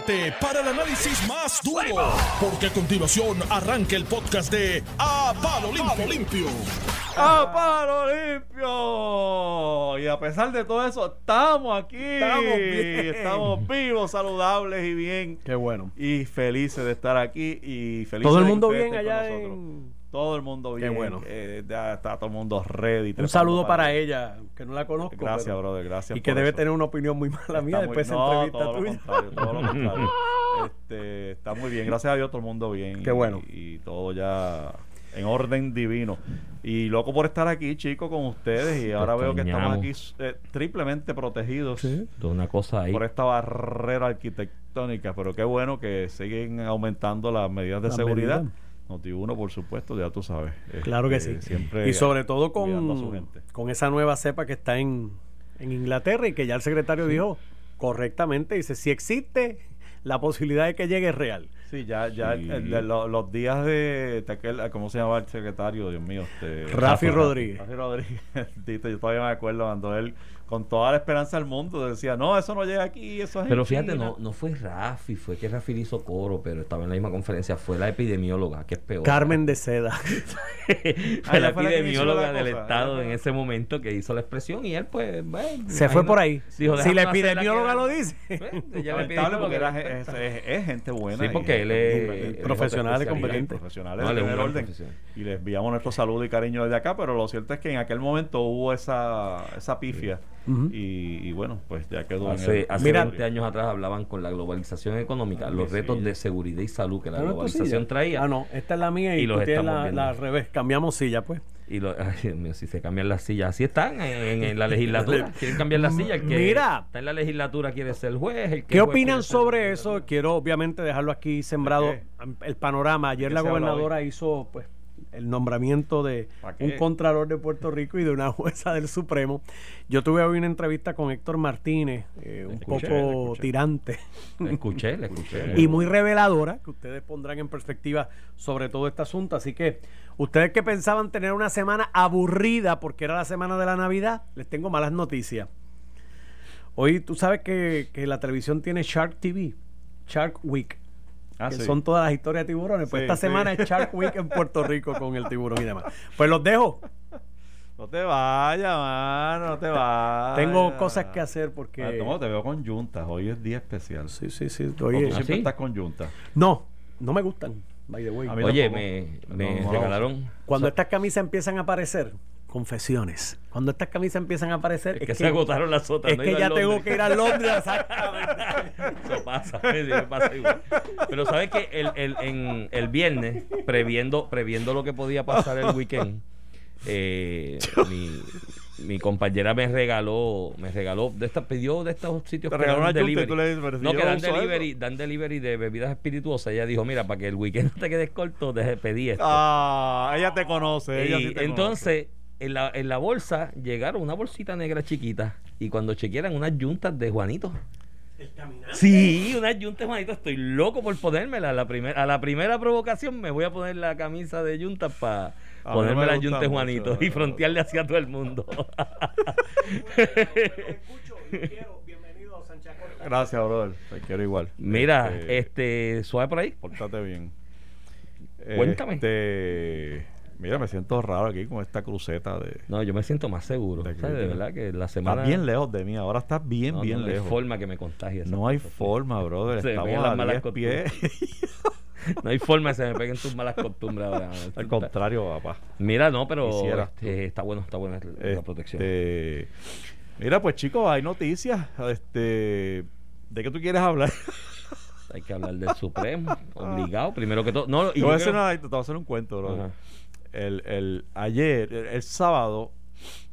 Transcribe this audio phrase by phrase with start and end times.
[0.00, 5.72] prepárate para el análisis más duro, porque a continuación arranca el podcast de A Palo
[5.72, 6.46] Limpio.
[7.16, 9.98] ¡A palo limpio!
[9.98, 11.96] Y a pesar de todo eso, estamos aquí.
[11.96, 13.14] Estamos bien.
[13.14, 15.40] Estamos vivos, saludables y bien.
[15.44, 15.90] Qué bueno.
[15.96, 17.58] Y felices de estar aquí.
[17.60, 19.52] Y felices Todo el mundo bien allá nosotros.
[19.52, 19.97] en...
[20.10, 20.94] Todo el mundo bien.
[20.94, 21.20] bueno.
[21.26, 23.14] Eh, ya está todo el mundo ready.
[23.18, 25.16] Un saludo para ella, que no la conozco.
[25.18, 25.84] Gracias, pero- brother.
[25.84, 26.16] Gracias.
[26.18, 26.56] Y que debe eso.
[26.56, 29.52] tener una opinión muy mala mía Está después de no, entrevista todo lo contrario, todo
[29.52, 30.10] lo contrario.
[30.64, 33.04] Este, está muy bien, gracias a Dios todo el mundo bien.
[33.04, 33.42] Qué y- bueno.
[33.46, 34.74] Y, todo ya
[35.14, 36.18] en orden divino.
[36.64, 38.84] Y loco por estar aquí, chicos, con ustedes.
[38.84, 42.08] Y ahora veo que estamos aquí eh, triplemente protegidos Sí.
[42.18, 42.92] De una cosa ahí.
[42.92, 45.14] por esta barrera arquitectónica.
[45.14, 48.40] Pero qué bueno que siguen aumentando las medidas de Las seguridad.
[48.42, 48.58] medidas.
[48.88, 50.52] Noti uno, por supuesto, ya tú sabes.
[50.82, 51.48] Claro que Este, sí.
[51.48, 55.10] Siempre Y sobre todo con, con esa nueva cepa que está en,
[55.58, 57.36] en Inglaterra y que ya el secretario dijo
[57.76, 59.58] correctamente, dice, si existe
[60.04, 61.48] la posibilidad de que llegue es real.
[61.70, 62.48] Sí, ya, ya Sí.
[62.50, 65.90] el- el- lo- los días de, de aquel- ¿cómo se llamaba el secretario?
[65.90, 67.58] Dios mío, este, Rafi Rodríguez.
[67.58, 68.20] Rafi Rodríguez,
[68.66, 70.14] yo todavía me acuerdo cuando él,
[70.48, 73.48] con toda la esperanza del mundo, decía, no, eso no llega aquí, eso es en
[73.50, 74.04] Pero fíjate, China".
[74.06, 77.10] no, no fue Rafi, fue que Rafi le hizo coro, pero estaba en la misma
[77.10, 77.56] conferencia.
[77.56, 79.02] Fue la epidemióloga, que es peor.
[79.04, 79.90] Carmen de Seda.
[79.92, 80.14] fue
[81.28, 82.62] Ah, la fue la epidemióloga la del cosa.
[82.62, 86.18] Estado en ese momento que hizo la expresión y él, pues, bueno, Se fue por
[86.18, 86.42] ahí.
[86.58, 88.16] Dijo, si "Déjame la epidemióloga lo dice.
[88.84, 91.18] Lamentable porque era, es, es- es gente buena.
[91.18, 93.56] Sí, y porque él es- Profesional y competente.
[93.56, 94.94] profesionales No, de orden profesional.
[95.16, 97.78] y les enviamos nuestro saludo y cariño desde acá pero lo cierto es que en
[97.78, 100.20] aquel momento hubo esa esa pifia
[100.72, 104.04] Y, y bueno pues ya quedó en Hace, el- hace Mira- 20 años atrás hablaban
[104.06, 106.04] con la globalización económica, los Sí, retos sí.
[106.04, 108.22] de seguridad y salud que la ¿Está en globalización traía.
[108.22, 109.90] Ah, no, esta es la mía y, Y los la, viendo.
[109.92, 110.48] la al revés.
[110.48, 111.40] Cambiamos silla, pues.
[111.70, 115.32] Y lo, ay, mío, si se cambian las sillas, así están en, en la legislatura.
[115.38, 116.20] Quieren cambiar las sillas.
[116.22, 116.84] El que Mira.
[116.86, 118.50] está en la legislatura quiere ser juez.
[118.52, 120.02] El que ¿Qué juez opinan sobre eso?
[120.06, 122.02] Quiero obviamente dejarlo aquí sembrado ¿De
[122.46, 123.10] el panorama.
[123.10, 124.66] Ayer la gobernadora hizo pues
[125.12, 126.28] el nombramiento de
[126.60, 129.42] un contralor de Puerto Rico y de una jueza del Supremo.
[129.88, 133.98] Yo tuve hoy una entrevista con Héctor Martínez, eh, un Escuché, poco tirante
[134.38, 135.54] Le escuché, le escuché.
[135.56, 139.36] y muy reveladora, que ustedes pondrán en perspectiva sobre todo este asunto.
[139.36, 139.80] Así que
[140.16, 144.46] ustedes que pensaban tener una semana aburrida porque era la semana de la Navidad, les
[144.46, 145.48] tengo malas noticias.
[146.74, 149.54] Hoy tú sabes que, que la televisión tiene Shark TV,
[150.06, 150.78] Shark Week.
[151.38, 151.62] Ah, que sí.
[151.62, 152.88] son todas las historias de tiburones.
[152.90, 153.20] Pues Sí, esta sí.
[153.20, 155.84] semana es Shark Week en Puerto Rico con el tiburón y demás.
[156.16, 156.80] Pues los dejo.
[157.78, 162.02] no te vayas mano no te vayas Tengo cosas que hacer Ah, porque.
[162.04, 164.64] no, te veo con yuntas hoy es día especial Sí, sí, sí.
[164.64, 165.32] O tú Oye, siempre ¿sí?
[165.34, 166.66] estás con yuntas no,
[166.98, 167.62] no me gustan.
[167.86, 168.28] By the way.
[168.28, 169.34] Oye, tampoco.
[169.34, 170.28] me, no regalaron.
[170.44, 172.12] Cuando o sea, estas camisas empiezan a aparecer,
[172.48, 173.38] confesiones.
[173.50, 176.12] Cuando estas camisas empiezan a aparecer, es que se agotaron las otras.
[176.12, 177.52] es no que ya tengo que ir a Londres.
[177.58, 178.42] Exactamente.
[179.14, 179.60] Eso pasa,
[180.08, 180.62] pasa igual.
[181.08, 185.70] Pero sabes que el, el, en, el viernes, previendo, previendo lo que podía pasar el
[185.76, 186.22] weekend,
[186.86, 188.22] eh, mi,
[188.86, 192.82] mi compañera me regaló, me regaló de estas, pidió de estos sitios Te que regaló
[192.82, 193.26] dan delivery.
[193.26, 196.52] tú le dices, pero si no, que dan delivery, dan delivery de bebidas espirituosas.
[196.52, 199.24] Ella dijo, mira, para que el weekend no te quedes corto, deje pedí esto.
[199.26, 202.06] ah ella te conoce ella y sí te entonces,
[202.40, 206.98] en la, en la bolsa llegaron una bolsita negra chiquita y cuando chequearan unas yuntas
[206.98, 207.52] de Juanito.
[208.72, 210.12] Sí, unas yuntas de Juanito.
[210.12, 211.50] Estoy loco por ponérmela.
[211.50, 214.92] A la, primera a la primera provocación me voy a poner la camisa de yuntas
[214.94, 218.46] para ponerme de mucho, Juanito y frontearle hacia todo el mundo.
[219.96, 221.80] escucho y quiero.
[221.86, 223.04] Bienvenido a Sánchez conoce.
[223.04, 226.52] gracias brother te quiero igual Mira, Este, este, suave por ahí.
[226.52, 227.30] Pórtate bien.
[228.56, 228.94] Cuéntame.
[228.94, 230.06] Este,
[230.38, 232.60] mira, me siento raro aquí con esta cruceta de.
[232.68, 233.82] No, yo me siento más seguro.
[233.82, 235.22] De sea, de verdad que la semana.
[235.22, 237.24] Estás bien lejos de mí, ahora estás bien, No, bien no, no lejos.
[237.24, 238.24] hay forma que me contagie.
[238.26, 239.62] no hay cosa, forma, brother.
[239.62, 240.92] Se Estamos las a malas 10 pies.
[242.24, 244.30] No hay forma que se me peguen tus malas costumbres ahora.
[244.56, 245.58] Al contrario, papá.
[245.78, 246.48] Mira, no, pero
[246.84, 248.80] este, está bueno, está buena la la protección.
[248.80, 249.48] Este,
[250.18, 251.66] mira, pues chicos, hay noticias.
[251.90, 252.84] Este,
[253.28, 254.10] ¿De qué tú quieres hablar?
[255.12, 257.66] Hay que hablar del Supremo, obligado, primero que todo.
[257.66, 259.54] No, y te, voy a hacer una- te voy a hacer un cuento, bro.
[259.54, 259.70] Ajá.
[260.32, 262.72] El, el, ayer, el, el sábado,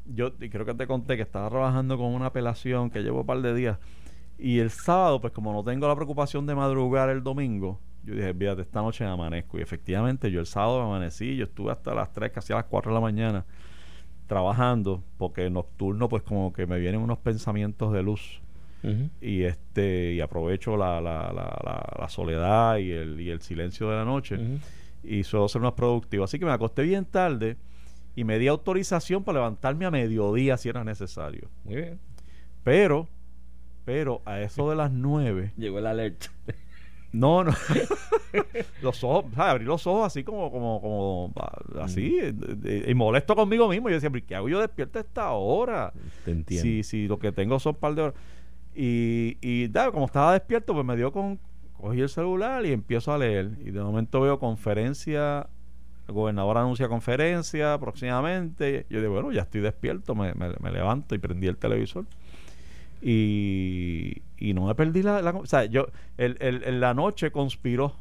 [0.06, 3.26] yo y creo que te conté que estaba trabajando con una apelación que llevo un
[3.26, 3.80] par de días.
[4.38, 8.34] Y el sábado, pues como no tengo la preocupación de madrugar el domingo, yo dije,
[8.34, 9.58] fíjate, esta noche me amanezco.
[9.58, 12.66] Y efectivamente, yo el sábado me amanecí, yo estuve hasta las 3, casi a las
[12.66, 13.46] 4 de la mañana,
[14.28, 18.42] trabajando, porque nocturno, pues como que me vienen unos pensamientos de luz.
[19.20, 23.90] Y este y aprovecho la, la, la, la, la soledad y el, y el silencio
[23.90, 24.38] de la noche.
[25.08, 26.24] Y suelo ser más productivo.
[26.24, 27.58] Así que me acosté bien tarde
[28.16, 31.50] y me di autorización para levantarme a mediodía si era necesario.
[31.64, 32.00] Muy bien.
[32.64, 33.08] Pero
[33.86, 36.26] Pero a eso de las 9, Llegó el alert.
[37.12, 37.52] no, no.
[38.82, 39.52] los ojos, ¿sabes?
[39.52, 42.34] abrí los ojos así como, como, como, ah, así, eh,
[42.66, 43.90] eh, y molesto conmigo mismo.
[43.90, 45.94] Yo decía, "¿Pero ¿qué hago yo despierto a esta hora?
[46.26, 46.64] Te entiendo.
[46.64, 48.16] Si, si lo que tengo son un par de horas.
[48.76, 51.40] Y, y da, como estaba despierto, pues me dio con.
[51.86, 53.52] Cogí el celular y empiezo a leer.
[53.64, 55.46] Y de momento veo conferencia.
[56.08, 58.88] El gobernador anuncia conferencia próximamente.
[58.90, 60.16] Yo digo, bueno, ya estoy despierto.
[60.16, 62.06] Me, me- levanto y prendí el televisor.
[63.04, 65.22] Y, y no me perdí la.
[65.22, 65.86] la- o sea, yo.
[66.18, 67.94] El, el- la noche conspiró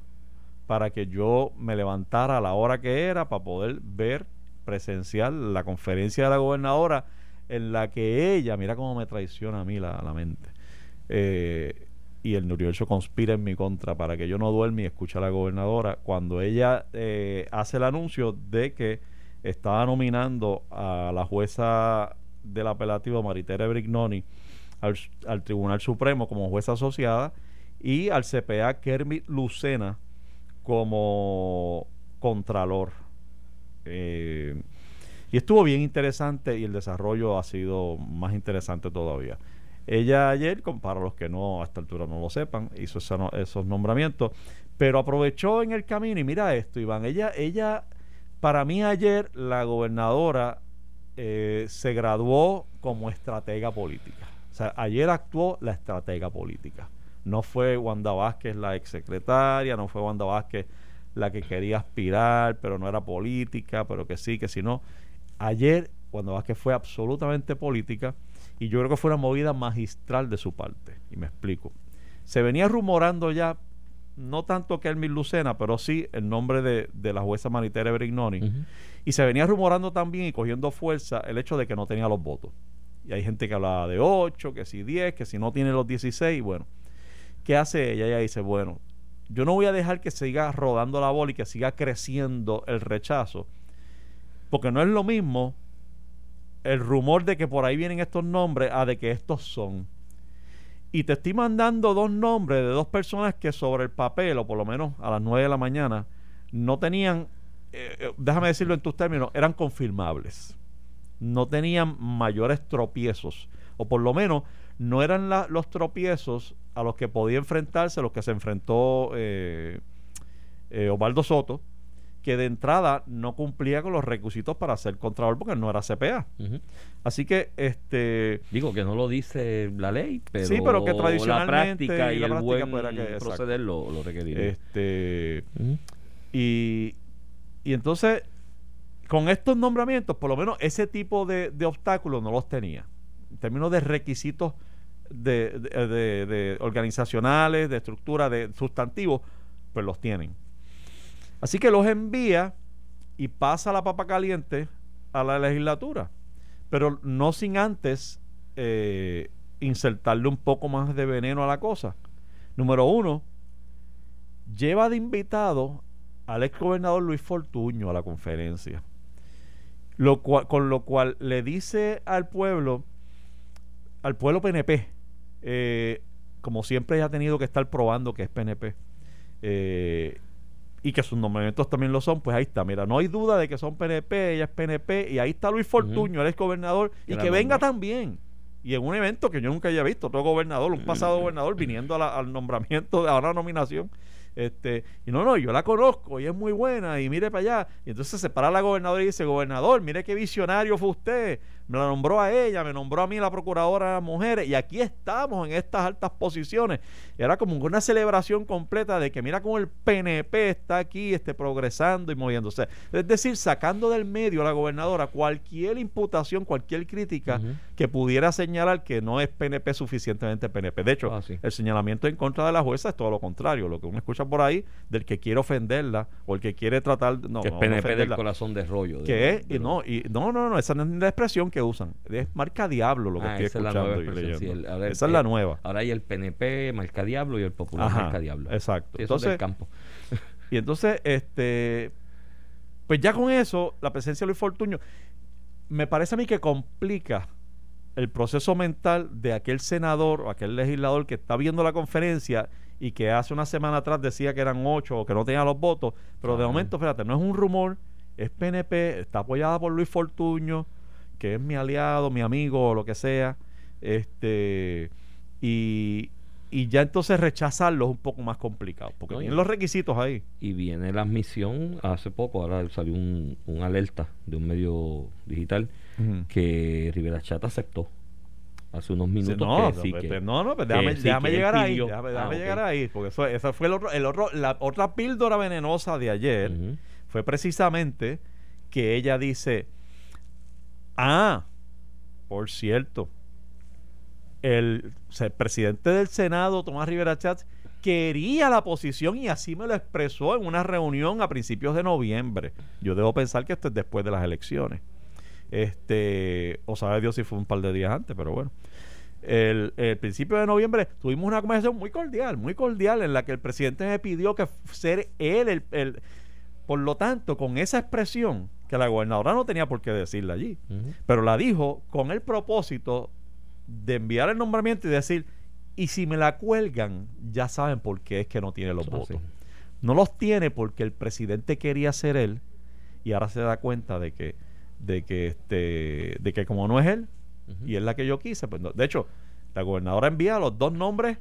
[0.66, 4.25] para que yo me levantara a la hora que era para poder ver,
[4.64, 7.04] presenciar la conferencia de la gobernadora
[7.50, 10.48] en la que ella, mira cómo me traiciona a mí la, la mente,
[11.10, 11.75] eh,
[12.25, 15.21] y el universo conspira en mi contra para que yo no duerma y escuche a
[15.21, 19.00] la gobernadora cuando ella eh, hace el anuncio de que
[19.43, 24.25] estaba nominando a la jueza del apelativo Maritere Brignoni
[24.81, 27.35] al, al Tribunal Supremo como jueza asociada
[27.79, 29.99] y al CPA Kermit Lucena
[30.62, 31.87] como
[32.21, 32.93] contralor.
[33.85, 34.62] Eh,
[35.31, 39.37] y estuvo bien interesante y el desarrollo ha sido más interesante todavía.
[39.86, 43.66] Ella ayer, para los que no a esta altura no lo sepan, hizo esa esos
[43.66, 44.32] nombramientos,
[44.78, 47.84] pero aprovechó en el camino y mira esto, Iván, ella, ella,
[48.40, 50.60] para mí ayer la gobernadora
[51.16, 54.26] eh, se graduó como estratega política.
[54.50, 56.88] O sea, ayer actuó la estratega política.
[57.25, 60.66] No fue Wanda Vázquez la exsecretaria, no fue Wanda Vázquez
[61.14, 64.82] la que quería aspirar, pero no era política, pero que sí, que si no.
[65.38, 68.14] Ayer Wanda Vázquez fue absolutamente política
[68.58, 70.98] y yo creo que fue una movida magistral de su parte.
[71.10, 71.72] Y me explico.
[72.24, 73.58] Se venía rumorando ya,
[74.16, 78.52] no tanto que Elmi Lucena, pero sí el nombre de, de la jueza Manitere Brignoni.
[79.04, 82.22] Y se venía rumorando también y cogiendo fuerza el hecho de que no tenía los
[82.22, 82.52] votos.
[83.06, 85.86] Y hay gente que hablaba de 8, que si 10, que si no tiene los
[85.86, 86.42] 16.
[86.42, 86.66] Bueno,
[87.44, 88.06] ¿qué hace ella?
[88.06, 88.80] Ella dice, bueno,
[89.28, 92.80] yo no voy a dejar que siga rodando la bola y que siga creciendo el
[92.80, 93.46] rechazo.
[94.48, 95.54] Porque no es lo mismo
[96.64, 99.87] el rumor de que por ahí vienen estos nombres a de que estos son.
[100.93, 104.56] Y te estoy mandando dos nombres de dos personas que sobre el papel, o por
[104.56, 106.06] lo menos a las 9 de la mañana,
[106.52, 107.28] no tenían,
[107.72, 110.56] eh, eh, déjame decirlo en tus términos, eran confirmables.
[111.20, 113.49] No tenían mayores tropiezos.
[113.76, 114.44] O por lo menos
[114.78, 119.81] no eran los tropiezos a los que podía enfrentarse, los que se enfrentó eh,
[120.70, 121.61] eh, Osvaldo Soto,
[122.25, 126.26] que de entrada no cumplía con los requisitos para ser contralor porque no era CPA.
[127.05, 130.97] Así que este Digo que no lo dice la ley, pero, Sí, pero que la
[131.03, 134.49] tradicionalmente práctica y y, la el práctica buen que- proceder lo, lo requeriría.
[134.49, 135.44] este
[136.32, 136.94] y,
[137.62, 138.23] y entonces
[139.09, 142.87] con estos nombramientos, por lo menos ese tipo de, de obstáculos no los tenía.
[143.31, 144.55] En términos de requisitos
[145.11, 149.21] de, de- de- de organizacionales, de estructura, de sustantivos,
[149.75, 150.35] pues los tienen.
[151.40, 152.54] Así que los envía
[153.16, 154.69] y pasa la papa caliente
[155.12, 156.10] a la legislatura.
[156.70, 158.20] Pero no sin antes
[158.56, 161.96] eh, insertarle un poco más de veneno a la cosa.
[162.56, 163.22] Número uno,
[164.56, 165.82] lleva de invitado
[166.26, 168.82] al ex gobernador Luis Fortuño a la conferencia.
[169.96, 172.84] Con lo cual le dice al pueblo,
[174.02, 174.88] al pueblo PNP,
[175.42, 176.02] eh,
[176.40, 178.75] como siempre ha tenido que estar probando que es PNP,
[180.85, 182.62] y que sus nombramientos también lo son, pues ahí está.
[182.64, 185.67] Mira, no hay duda de que son PNP, ella es PNP, y ahí está Luis
[185.67, 188.19] Fortuño, el ex gobernador, y Que venga también.
[188.62, 191.95] Y en un evento que yo nunca haya visto, otro gobernador, un pasado gobernador viniendo
[191.95, 193.91] a la- al nombramiento, a la nominación.
[194.37, 197.69] Este, y no, no, yo la conozco y es muy buena y mire para allá.
[197.87, 201.41] Y entonces se para la gobernadora y dice, gobernador, mire qué visionario fue usted.
[201.67, 204.55] Me la nombró a ella, me nombró a mí la procuradora de las mujeres y
[204.55, 206.81] aquí estamos en estas altas posiciones.
[207.19, 211.33] Y era como una celebración completa de que mira cómo el PNP está aquí este,
[211.33, 212.69] progresando y moviéndose.
[212.93, 217.41] Es decir, sacando del medio a la gobernadora cualquier imputación, cualquier crítica
[217.76, 220.85] que pudiera señalar que no es PNP suficientemente PNP.
[220.85, 221.38] De hecho, Ah, sí.
[221.41, 223.69] el señalamiento en contra de la jueza es todo lo contrario.
[223.69, 227.19] Lo que uno escucha por ahí del que quiere ofenderla o el que quiere tratar
[227.28, 228.99] no, que es no, PNP del corazón de rollo.
[228.99, 231.50] de- que es, de y no, y no, no, no, esa no es la expresión
[231.50, 231.95] que usan.
[232.11, 234.45] Es marca diablo lo que Ah, estoy esa es la escuchando nueva y expresión, sí,
[234.47, 234.69] leyendo.
[234.69, 235.61] el- ahora el- esa es la nueva.
[235.62, 238.50] Ahora hay el PNP marca diablo y el popular Ajá, marca diablo.
[238.52, 238.99] exacto.
[238.99, 239.69] Sí, eso es del Entonces, campo.
[240.50, 241.90] Y entonces, este,
[242.87, 244.78] pues ya con eso, la presencia de Luis Fortuño,
[245.69, 247.28] me parece a mí que complica
[247.97, 252.49] el proceso mental de aquel senador o aquel legislador que está viendo la conferencia
[252.85, 255.59] y que hace una semana atrás decía que eran ocho o que no tenía los
[255.59, 257.79] votos, pero de momento, fíjate, no es un rumor,
[258.19, 260.67] es PNP, está apoyada por Luis Fortuño,
[261.19, 263.38] que es mi aliado, mi amigo o lo que sea,
[263.81, 264.91] este
[265.41, 266.11] Y,
[266.50, 270.23] y ya entonces rechazarlo es un poco más complicado, porque No, tienen los requisitos ahí.
[270.43, 275.71] Y viene la admisión hace poco, ahora salió un, un alerta de un medio digital
[276.29, 277.88] que Rivera Chat aceptó
[278.76, 281.35] hace unos minutos no, que sí no, que pues, no, no, pues que déjame, sí,
[281.35, 282.40] llegar ahí, déjame, Ah, déjame ok.
[282.40, 286.11] llegar ahí, porque eso, esa fue el otro, el otro, la otra píldora venenosa de
[286.11, 286.52] ayer
[287.09, 288.19] fue precisamente
[288.71, 289.66] que ella dice,
[290.97, 291.45] ah,
[292.28, 293.09] por cierto,
[294.43, 297.47] el, o sea, el presidente del Senado, Tomás Rivera Chats,
[297.81, 302.52] quería la posición y así me lo expresó en una reunión a principios de noviembre.
[302.81, 304.81] Yo debo pensar que esto es después de las elecciones.
[305.54, 308.50] Este, o sabe Dios si fue un par de días antes, pero bueno.
[309.23, 313.32] El, el principio de noviembre tuvimos una conversación muy cordial, muy cordial, en la que
[313.32, 316.02] el presidente me pidió que ser él el, el-
[316.66, 320.58] por lo tanto, con esa expresión, que la gobernadora no tenía por qué decirla allí,
[321.06, 323.11] pero la dijo con el propósito
[323.66, 325.25] de enviar el nombramiento y decir,
[325.76, 328.96] y si me la cuelgan, ya saben por qué es que no tiene los Eso
[328.96, 329.16] votos.
[329.16, 329.25] así.
[329.82, 332.40] No los tiene porque el presidente quería ser él
[333.04, 334.34] y ahora se da cuenta de que,
[334.87, 337.07] de que este, de que como no es él
[337.67, 338.71] y es la que yo quise, pues no.
[338.73, 339.07] de hecho,
[339.55, 341.19] la gobernadora envía los dos nombres,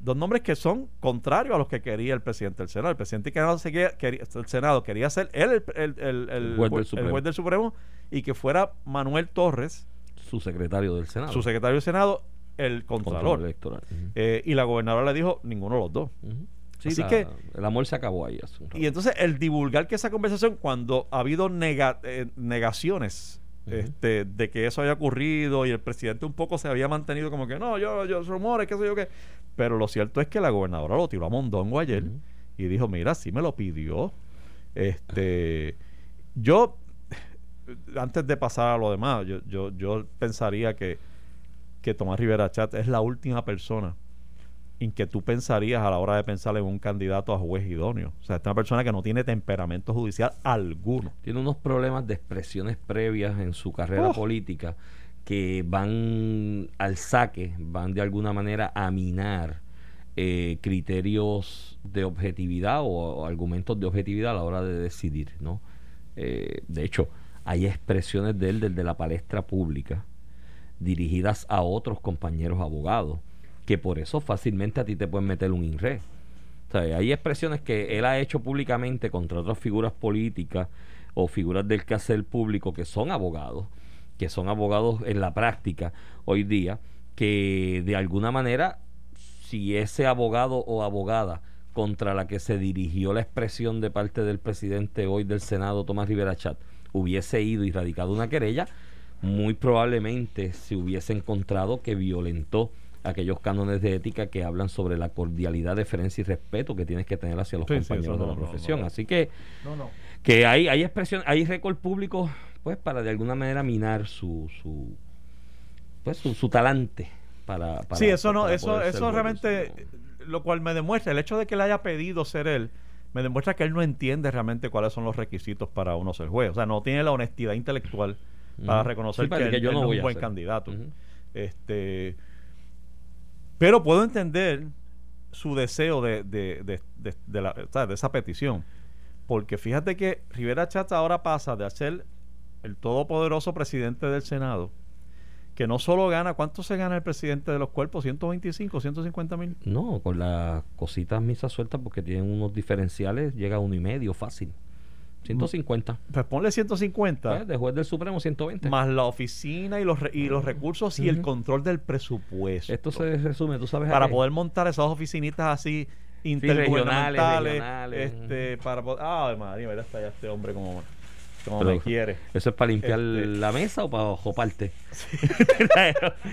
[0.00, 2.90] dos nombres que son contrarios a los que quería el presidente del Senado.
[2.90, 3.40] El presidente que
[3.70, 7.10] quería- quería- el Senado quería ser él el, el- el- juez del el Supremo.
[7.10, 7.74] juez del Supremo
[8.10, 12.22] y que fuera Manuel Torres, su secretario del Senado su secretario del Senado,
[12.56, 13.40] el Control contralor.
[13.40, 14.10] electoral Ujú.
[14.14, 16.10] Eh, y la gobernadora le dijo ninguno de los dos.
[16.80, 18.40] Sí, Así la- que- el amor se acabó ahí.
[18.74, 24.50] Y entonces el divulgar que esa conversación, cuando ha habido nega- eh, negaciones este, de
[24.50, 27.78] que eso haya ocurrido y el presidente un poco se había mantenido como que no,
[27.78, 29.08] yo, yo, rumores, qué sé yo qué.
[29.54, 32.02] Pero lo cierto es que la gobernadora lo tiró a Mondongo ayer
[32.56, 34.12] y dijo, mira, sí me lo pidió.
[34.74, 35.76] Este,
[36.34, 36.78] yo,
[37.96, 40.98] antes de pasar a lo demás, yo, yo, yo pensaría que,
[41.82, 43.94] que Tomás Rivera Chat es la última persona
[44.80, 48.14] en que tú pensarías a la hora de pensar en un candidato a juez idóneo.
[48.20, 51.12] O sea, es una persona que no tiene temperamento judicial alguno.
[51.22, 54.12] tiene unos problemas de expresiones previas en su carrera Oh.
[54.14, 54.76] política
[55.24, 59.60] que van al saque, van de alguna manera a minar
[60.16, 65.60] eh, criterios de objetividad o, o argumentos de objetividad a la hora de decidir, ¿no?
[66.16, 67.08] Eh, de hecho,
[67.44, 70.04] hay expresiones de él desde la palestra pública
[70.78, 73.20] dirigidas a otros compañeros abogados
[73.70, 76.00] que por eso fácilmente a ti te pueden meter un INRE.
[76.68, 80.66] O sea, hay expresiones que él ha hecho públicamente contra otras figuras políticas
[81.14, 83.66] o figuras del quehacer público que son abogados,
[84.18, 85.92] que son abogados en la práctica
[86.24, 86.80] hoy día,
[87.14, 88.80] que de alguna manera,
[89.44, 91.40] si ese abogado o abogada
[91.72, 96.08] contra la que se dirigió la expresión de parte del presidente hoy del Senado, Tomás
[96.08, 96.58] Rivera Chat,
[96.92, 98.66] hubiese ido y radicado una querella,
[99.22, 102.72] muy probablemente se hubiese encontrado que violentó
[103.02, 107.16] aquellos cánones de ética que hablan sobre la cordialidad, deferencia y respeto que tienes que
[107.16, 108.80] tener hacia los Sí, sí, compañeros de la no, profesión.
[108.80, 108.86] no.
[108.86, 109.30] Así que,
[110.22, 112.30] que hay, hay expresión, hay récord público,
[112.62, 114.88] pues, para de alguna manera minar su, su
[116.04, 117.08] pues su, su talante
[117.46, 119.72] para, para- sí, eso no, eso, eso realmente,
[120.26, 122.70] lo cual me demuestra, el hecho de que le haya pedido ser él,
[123.12, 126.50] me demuestra que él no entiende realmente cuáles son los requisitos para uno ser juez.
[126.50, 128.16] O sea, no tiene la honestidad intelectual
[128.64, 130.70] para reconocer Sí, que, que él, yo él no es un buen candidato.
[130.70, 130.84] Ujú.
[131.34, 132.16] Este,
[133.60, 134.68] pero puedo entender
[135.32, 137.52] su deseo de, de, de, de- de la-
[137.86, 138.64] de esa petición.
[139.26, 142.06] Porque fíjate que Rivera Chatz ahora pasa de ser
[142.62, 144.70] el todopoderoso presidente del Senado,
[145.54, 148.06] que no solo gana, ¿cuánto se gana el presidente de los cuerpos?
[148.06, 149.56] ¿125, 150 mil?
[149.66, 154.14] No, con las cositas misas sueltas porque tienen unos diferenciales, llega a uno y medio
[154.14, 154.52] fácil.
[155.24, 155.98] 150.
[156.12, 158.68] Pues ponle 150, Pues, de juez del Supremo 120.
[158.68, 161.22] más la oficina y los, re- y los recursos y el Ujú.
[161.22, 162.72] control del presupuesto.
[162.72, 163.90] Esto se resume, tú sabes.
[163.90, 164.12] para qué?
[164.12, 165.86] poder montar esas oficinitas así
[166.22, 168.12] regionales, intergubernamentales regionales.
[168.12, 170.82] este para poder ah madre mira está ya este hombre como,
[171.44, 174.72] como Pero- me quiere ¿Eso es para limpiar Este- la mesa o para joparte?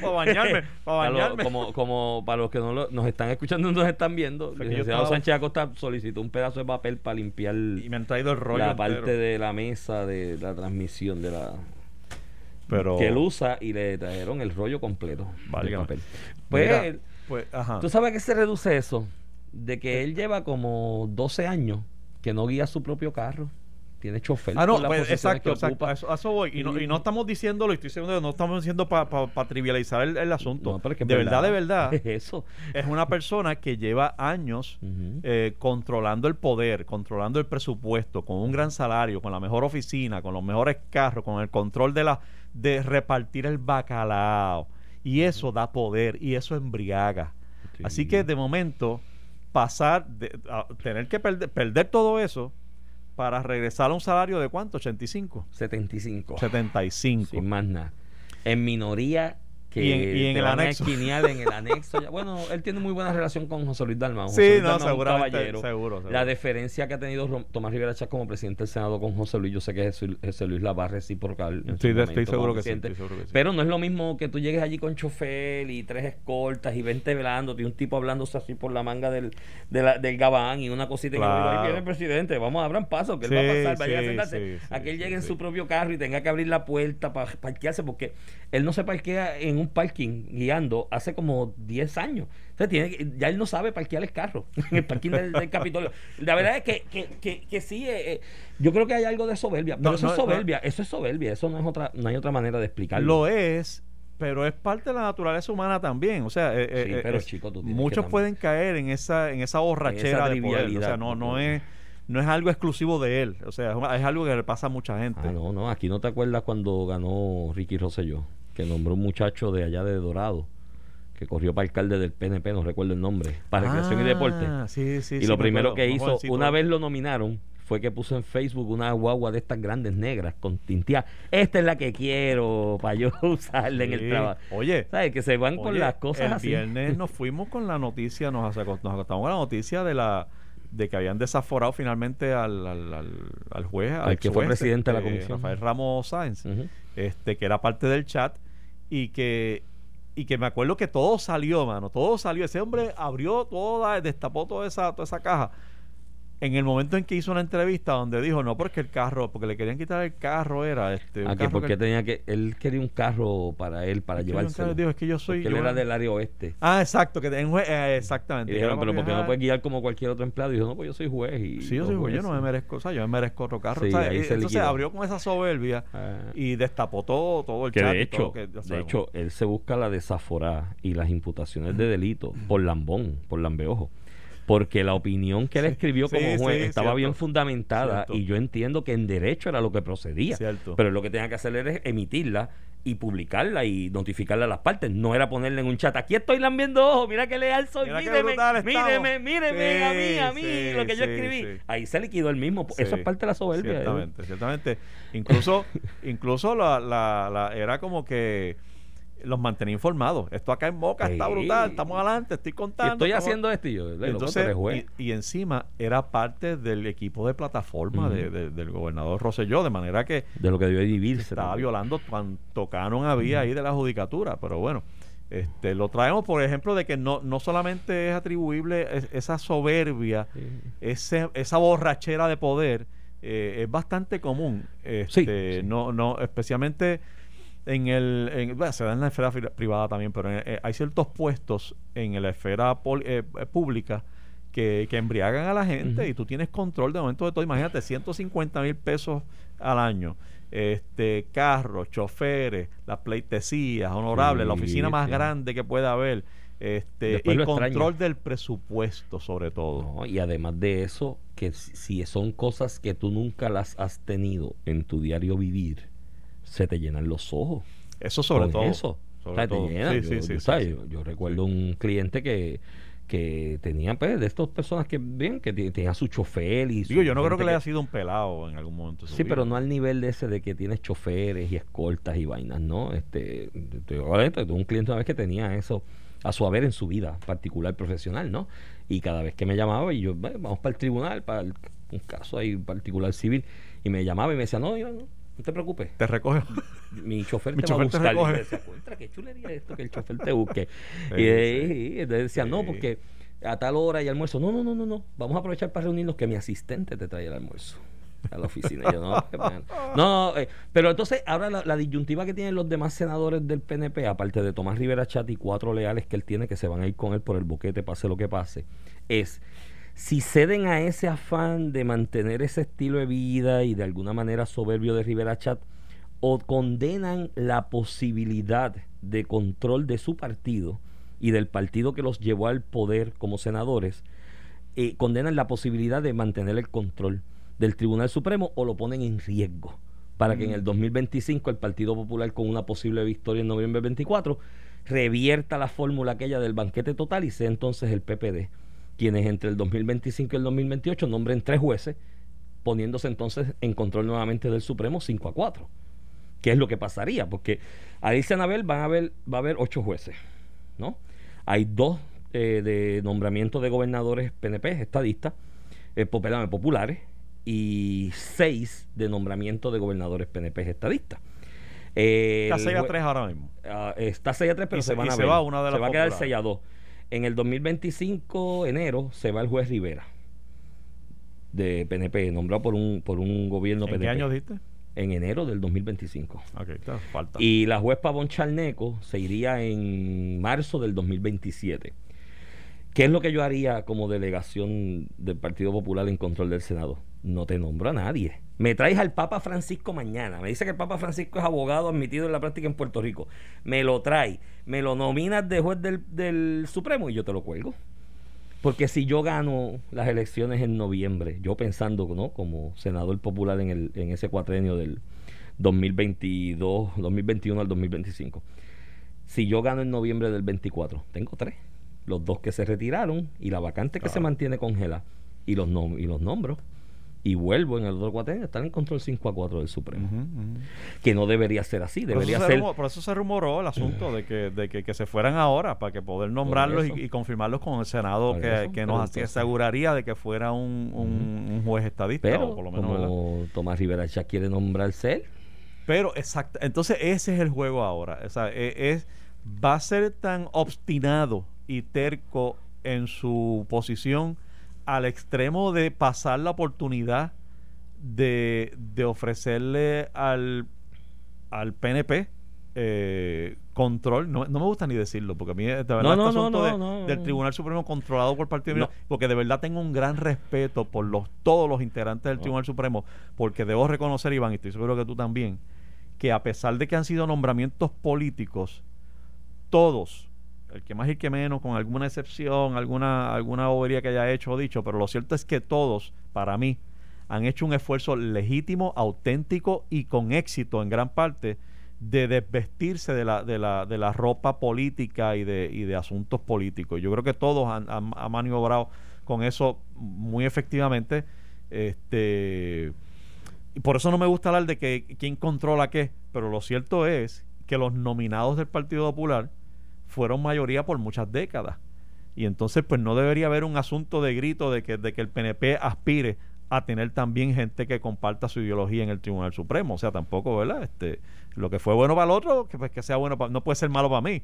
[0.01, 3.29] para bañarme para Para lo- bañarme como, como para los que no lo- nos están
[3.29, 6.65] escuchando y nos están viendo, Fue el licenciado estaba- Sánchez Acosta solicitó un pedazo de
[6.65, 8.95] papel para limpiar y me han traído el rollo la entero.
[8.95, 11.53] parte de la mesa de la transmisión de la
[12.69, 15.83] pero que él usa y le trajeron el rollo completo de Válgame.
[15.85, 15.99] papel.
[16.49, 16.99] Pues, Mira,
[17.29, 19.07] pues ajá ¿tú sabes a qué se reduce eso?
[19.53, 21.79] De que él lleva como 12 años
[22.21, 23.49] que no guía su propio carro.
[23.99, 24.53] Tiene chofer.
[24.57, 25.87] Ah, no, pues, exacto, exacto.
[25.87, 26.51] A eso, a eso voy.
[26.53, 29.07] Y no, y no estamos diciéndolo, estoy diciendo no estamos diciendo para
[29.47, 30.73] trivializar el, el asunto.
[30.73, 32.45] No, pero es que es de verdad, de verdad, Es eso.
[32.73, 34.77] es una persona que lleva años
[35.23, 40.21] eh, controlando el poder, controlando el presupuesto, con un gran salario, con la mejor oficina,
[40.21, 42.19] con los mejores carros, con el control de la
[42.53, 44.67] de repartir el bacalao.
[45.03, 47.33] Y eso da poder y eso embriaga.
[47.77, 47.83] Sí.
[47.83, 49.01] Así que de momento,
[49.51, 52.51] pasar, de, a tener que perder, perder todo eso
[53.17, 54.77] para regresar a un salario de cuánto?
[54.77, 56.37] 85, 75.
[56.37, 57.31] 75.
[57.31, 57.91] Sin más nada.
[58.45, 60.85] En minoría que Y en- y en te el van anexo.
[60.87, 61.01] en
[61.41, 62.01] el anexo.
[62.01, 64.29] Ya- Bueno, él tiene muy buena relación con José Luis Dalmau.
[64.29, 65.61] Sí, José Luis no, Dalmau seguramente, seguro,
[66.01, 66.11] seguro.
[66.11, 69.53] La deferencia que ha tenido Tomás Rivera Chávez como presidente del Senado con José Luis,
[69.53, 71.53] yo sé que Jesús- José Luis la va a reciprocar.
[71.53, 73.29] su Estoy, momento seguro que sí, estoy seguro que sí.
[73.33, 76.81] Pero no es lo mismo que tú llegues allí con chofer y tres escoltas y
[76.81, 79.31] 20 velándote y un tipo hablándose así por la manga del,
[79.69, 81.49] de la- del gabán y una cosita que Claro.
[81.59, 83.97] ahí viene el presidente, vamos a abrir paso, que él Sí, va a pasar, vaya
[83.97, 84.37] a sí, sentarse.
[84.59, 85.27] sí, sí, a que él sí, llegue en sí.
[85.27, 88.13] su propio carro y tenga que abrir la puerta para parquearse porque
[88.51, 92.27] él no se parquea en un parking guiando hace como 10 años.
[92.51, 95.49] Entonces tiene que- ya él no sabe parquear el carro en el parking del, del
[95.49, 95.91] Capitolio.
[96.19, 98.21] La verdad es que, que, que, que sí, eh, eh,
[98.59, 100.87] yo creo que hay algo de soberbia, pero No, eso no, es soberbia, eso es
[100.87, 103.05] soberbia, eso no es otra, no hay otra manera de explicarlo.
[103.05, 103.83] Lo es,
[104.17, 106.23] pero es parte de la naturaleza humana también.
[106.23, 109.59] O sea, eh, Sí, eh, pero, chico, tú muchos pueden caer en esa, en esa
[109.59, 110.75] borrachera de poder.
[110.75, 111.61] O sea, no, no es,
[112.07, 113.37] no es algo exclusivo de él.
[113.45, 115.19] O sea, es algo que le pasa a mucha gente.
[115.23, 118.25] Ah, no, no, aquí no te acuerdas cuando ganó Ricky Rosselló,
[118.57, 120.47] que nombró un muchacho de allá de Dorado,
[121.17, 124.45] que corrió para alcalde del PNP, no recuerdo el nombre, para Recreación y Deporte.
[124.47, 127.39] Ah, Sí, sí, y sí, lo me primero acuerdo, que hizo, una vez lo nominaron,
[127.65, 131.05] fue que puso en Facebook una guagua de estas grandes negras con tintia.
[131.29, 134.39] Esta es la que quiero para yo usarla en el trabajo.
[134.51, 135.11] Oye, ¿Sabes?
[135.11, 136.47] Que se van con las cosas el así.
[136.47, 140.27] viernes nos fuimos con la noticia, nos, aco- nos acostamos con la noticia de la
[140.71, 143.11] de que habían desaforado finalmente al, al, al,
[143.51, 145.37] al juez, al que fue presidente de la este, comisión.
[145.39, 146.45] Rafael Ramos Sáenz,
[146.95, 148.35] este, que era parte del chat,
[148.89, 149.63] y que
[150.17, 152.43] y que me acuerdo que todo salió, mano, todo salió.
[152.43, 155.51] Ese hombre abrió toda, destapó toda esa, toda esa caja.
[156.39, 159.47] En el momento en que hizo una entrevista donde dijo, no, porque el carro, porque
[159.47, 161.23] le querían quitar el carro, era este.
[161.23, 162.21] un Ah, que carro porque tenía que.
[162.27, 164.75] Él quería un carro para él, para llevarse.
[164.75, 166.53] digo, es que yo soy- Porque él era del área oeste.
[166.61, 168.53] Ah, exacto, que en jue- eh, Y exactamente.
[168.53, 170.51] dijeron, pero para ¿por qué no puedes guiar como cualquier otro empleado?
[170.53, 171.41] Y dijo, no, pues yo soy juez.
[171.41, 173.59] Y Sí, yo soy juez, yo no me merezco, o sea, yo me merezco otro
[173.59, 173.81] carro.
[173.81, 174.67] Sí, o sea, ahí eh, se entonces liquidó.
[174.69, 176.17] abrió con esa soberbia Ah.
[176.35, 177.93] y destapó todo, todo el Que chat.
[177.93, 180.93] de todo hecho, lo que- o sea, de hecho, él se busca la desaforada y
[180.93, 183.89] las imputaciones de delito por lambón, por lambeojo.
[184.47, 186.95] Porque la opinión que él Sí, escribió sí, como juez sí, estaba cierto.
[186.95, 188.13] bien fundamentada Cierto.
[188.15, 190.37] y yo entiendo que en derecho era lo que procedía.
[190.37, 190.75] Cierto.
[190.75, 192.49] Pero lo que tenía que hacer era emitirla
[192.85, 194.89] y publicarla y notificarla a las partes.
[194.89, 197.99] No era ponerle en un chat, aquí estoy lambiendo ojo, mira qué leal soy, Mira
[197.99, 198.85] míreme, brutal estamos".
[198.87, 201.59] míreme, míreme a mí, a mí, lo que yo escribí.
[201.67, 202.65] Ahí se liquidó el mismo.
[202.77, 203.71] Eso es parte de la soberbia.
[203.73, 203.75] ¿eh?
[203.75, 204.77] Ciertamente, ciertamente.
[205.11, 205.65] Incluso,
[206.03, 208.55] incluso la, la, la- era como que
[209.23, 210.27] los mantenía informados.
[210.31, 211.31] Esto acá en Boca está Sí.
[211.31, 212.93] brutal, estamos adelante, estoy contando.
[212.93, 214.85] estoy estamos- haciendo esto y yo, Entonces, juez.
[214.97, 219.69] y, y encima era parte del equipo de plataforma de- de- del gobernador Rosselló, de
[219.69, 221.33] manera que de lo que debió vivirse.
[221.33, 224.83] estaba violando cuanto canon había ahí de la judicatura, pero bueno,
[225.29, 230.27] este lo traemos por ejemplo de que no, no solamente es atribuible es- esa soberbia,
[230.33, 230.47] Sí.
[230.81, 232.87] ese, esa borrachera de poder,
[233.21, 234.63] eh, es bastante común.
[234.83, 235.63] Sí, Este, sí.
[235.67, 237.01] No, no, especialmente
[237.67, 240.73] en el, en- bueno, se da en la esfera privada también, pero en- eh, hay
[240.73, 244.03] ciertos puestos en la esfera pol- eh, eh, pública
[244.51, 247.43] que, que embriagan a la gente y tú tienes control de momento de todo.
[247.43, 249.21] Imagínate, 150 mil pesos
[249.59, 250.15] al año.
[250.49, 255.11] Este, carros, choferes, las pleitesías, honorables, la oficina más sí.
[255.11, 256.23] grande que pueda haber,
[256.61, 257.97] este, y control extraña.
[257.97, 259.83] del presupuesto sobre todo.
[259.83, 263.99] No, y además de eso, que si si son cosas que tú nunca las has
[263.99, 265.89] tenido en tu diario vivir,
[266.49, 267.63] se te llenan los ojos.
[267.99, 268.63] Eso sobre con todo.
[268.63, 268.97] eso.
[269.23, 269.67] sobre O sea, te todo.
[269.69, 270.03] llenan.
[270.03, 270.69] Sí, yo, sí, sí.
[270.69, 272.59] Yo- yo recuerdo un cliente que
[273.07, 277.03] que tenía pues, de estas personas que bien que tenía su chofer y su Digo,
[277.03, 279.07] yo no creo que le haya sido un pelado en algún momento.
[279.07, 279.29] Sí, vida.
[279.29, 282.91] pero no al nivel de ese de que tienes choferes y escoltas y vainas, ¿no?
[282.91, 283.49] Este,
[283.85, 285.83] te digo, ahorita, tuve un cliente una vez que tenía eso
[286.21, 288.49] a su haber en su vida particular profesional, ¿no?
[288.89, 291.53] Y cada vez que me llamaba y yo, "Ve, vamos para el tribunal, para el-
[291.93, 293.45] un caso ahí particular civil,
[293.85, 295.07] y me llamaba y me decía, no, yo no,
[295.37, 296.41] no te preocupes, Te recoge.
[297.03, 298.13] mi chofer Mi te va a chofer te buscar.
[298.13, 298.37] Y recoge.
[298.37, 300.67] decía, contra, qué chulería esto que el chofer te busque.
[301.17, 302.99] Y, y entonces decía, no, porque
[303.43, 304.39] a tal hora y almuerzo.
[304.39, 305.05] No, no, no, no, no.
[305.17, 307.77] Vamos a aprovechar para reunirnos que mi asistente te trae el almuerzo
[308.31, 308.85] a la oficina.
[308.89, 309.23] Y yo, no,
[309.95, 314.07] no, eh, pero entonces ahora la, la disyuntiva que tienen los demás senadores del PNP,
[314.07, 316.87] aparte de Tomás Rivera Chat y cuatro leales que él tiene que se van a
[316.87, 318.65] ir con él por el boquete, pase lo que pase,
[319.07, 319.39] es
[319.97, 324.45] si ceden a ese afán de mantener ese estilo de vida y de alguna manera
[324.45, 325.59] soberbio de Rivera Chat,
[326.19, 330.79] o condenan la posibilidad de control de su partido
[331.19, 334.03] y del partido que los llevó al poder como senadores,
[334.75, 337.23] eh, condenan la posibilidad de mantener el control
[337.57, 339.79] del Tribunal Supremo o lo ponen en riesgo
[340.17, 344.37] para que en el 2025 el Partido Popular con una posible victoria en noviembre 24
[344.85, 348.49] revierta la fórmula aquella del banquete total y sea entonces el PPD
[348.97, 351.95] quienes entre el 2025 y el 2028 nombren tres jueces,
[352.63, 355.69] poniéndose entonces en control nuevamente del Supremo 5 a 4.
[356.41, 357.29] ¿Qué es lo que pasaría?
[357.29, 357.59] Porque
[358.01, 360.15] a Alicia Anabel van a haber, va a haber ocho jueces,
[360.77, 360.97] ¿no?
[361.45, 361.99] Hay dos
[362.33, 365.33] eh, de nombramiento de gobernadores PNP, estadistas,
[365.95, 366.99] eh, populares,
[367.49, 371.21] y seis de nombramiento de gobernadores PNP estadistas.
[371.95, 373.49] está 6 a 3 ahora mismo.
[373.63, 375.87] Ah, está 6 a 3, pero se, van a se Va una de se va
[375.87, 376.59] a quedar 6 a 2.
[377.09, 380.05] En el 2025, enero, se va el juez Rivera
[381.53, 384.05] de PNP, nombrado por un, por un gobierno ¿En PNP.
[384.05, 384.55] qué año diste?
[384.95, 386.43] En enero del 2025.
[386.59, 387.41] Ok, está, falta.
[387.41, 391.93] Y la juez Pavón Charneco se iría en marzo del 2027.
[392.93, 396.97] ¿Qué es lo que yo haría como delegación del Partido Popular en control del Senado?
[397.23, 398.41] No te nombro a nadie.
[398.57, 400.39] Me traes al Papa Francisco mañana.
[400.41, 403.27] Me dice que el Papa Francisco es abogado admitido en la práctica en Puerto Rico.
[403.63, 404.39] Me lo trae.
[404.65, 407.73] Me lo nominas de juez del, Supremo y yo te lo cuelgo.
[408.61, 412.29] Porque si yo gano las elecciones en noviembre, yo pensando ¿no?
[412.29, 414.99] como senador popular en, el, en ese cuatrenio del
[415.59, 418.41] 2022, 2021 al 2025,
[419.27, 421.55] si yo gano en noviembre del 24, tengo tres
[422.07, 425.03] los dos que se retiraron y la vacante que se mantiene congela
[425.45, 426.57] y los, y los nombro
[427.27, 430.07] y vuelvo en el otro cuatrenio están en control 5 a 4 del Supremo.
[431.03, 432.61] Que no debería ser así, debería por ser...
[432.61, 436.01] por eso se rumoró el asunto de, que, de que, se fueran ahora para que
[436.01, 441.63] poder nombrarlos y, confirmarlos con el Senado que, nos aseguraría de que fuera un, un,
[441.65, 442.29] juez estadista.
[442.29, 445.23] Pero por lo menos, como Tomás Rivera ya quiere nombrarse él.
[445.85, 448.19] Pero exacto, entonces ese es el juego ahora.
[448.25, 449.05] O sea, e, es,
[449.63, 454.37] va a ser tan obstinado y terco en su posición
[454.87, 457.33] al extremo de pasar la oportunidad
[458.01, 460.65] de, de ofrecerle al,
[461.51, 462.29] al PNP
[462.73, 467.05] eh, control, no, me gusta ni decirlo, porque a mí de verdad no, este no,
[467.05, 471.05] del Tribunal Supremo controlado por el Partido porque de verdad tengo un gran respeto por
[471.05, 473.03] los todos los integrantes del Tribunal Supremo,
[473.35, 475.59] porque debo reconocer, Iván, y estoy seguro que tú también,
[476.17, 478.83] que a pesar de que han sido nombramientos políticos,
[479.69, 480.26] todos
[480.73, 484.31] el que más y el que menos, con alguna excepción, alguna, alguna bobería que haya
[484.31, 486.77] hecho o dicho, pero lo cierto es que todos, para mí,
[487.29, 491.57] han hecho un esfuerzo legítimo, auténtico y con éxito en gran parte
[491.99, 496.39] de desvestirse de la, de la, de la ropa política y de, y de asuntos
[496.39, 497.01] políticos.
[497.01, 498.89] Yo creo que todos han, han, maniobrado
[499.23, 501.25] con eso muy efectivamente.
[501.69, 502.93] Este,
[503.73, 507.07] y por eso no me gusta hablar de que quién controla qué, pero lo cierto
[507.07, 509.49] es que los nominados del Partido Popular
[510.07, 511.77] fueron mayoría por muchas décadas.
[512.35, 515.29] Y entonces, pues no debería haber un asunto de grito de que, de que el
[515.29, 516.37] PNP aspire
[516.69, 519.95] a tener también gente que comparta su ideología en el Tribunal Supremo.
[519.95, 520.83] O sea, tampoco, ¿verdad?
[520.83, 521.19] Este,
[521.55, 523.75] lo que fue bueno para el otro, que, pues, que sea bueno para, no puede
[523.75, 524.43] ser malo para mí.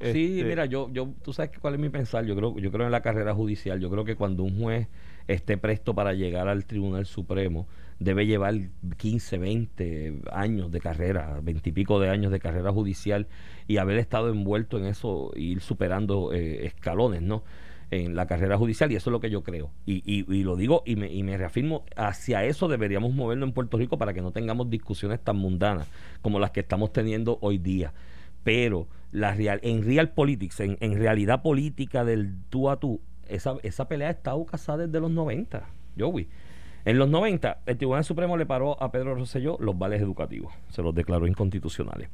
[0.00, 2.24] Sí, este, mira, yo, yo, tú sabes cuál es mi pensar.
[2.24, 3.80] Yo creo, yo creo en la carrera judicial.
[3.80, 4.88] Yo creo que cuando un juez
[5.28, 7.66] esté presto para llegar al Tribunal Supremo,
[7.98, 8.54] debe llevar
[8.96, 13.26] 15, 20 años de carrera, 20 y pico de años de carrera judicial
[13.66, 17.44] y haber estado envuelto en eso, ir superando eh, escalones, ¿no?
[17.90, 19.70] En la carrera judicial y eso es lo que yo creo.
[19.86, 23.98] Y lo digo y me, y me, reafirmo, hacia eso deberíamos movernos en Puerto Rico
[23.98, 25.86] para que no tengamos discusiones tan mundanas
[26.20, 27.92] como las que estamos teniendo hoy día.
[28.42, 33.56] Pero la real, en real politics, en, en realidad política del tú a tú, esa,
[33.62, 35.66] esa pelea ha estado casada desde los 90,
[35.98, 36.28] Joey.
[36.84, 40.82] En los 90, el Tribunal Supremo le paró a Pedro Rosselló los vales educativos, se
[40.82, 42.10] los declaró inconstitucionales.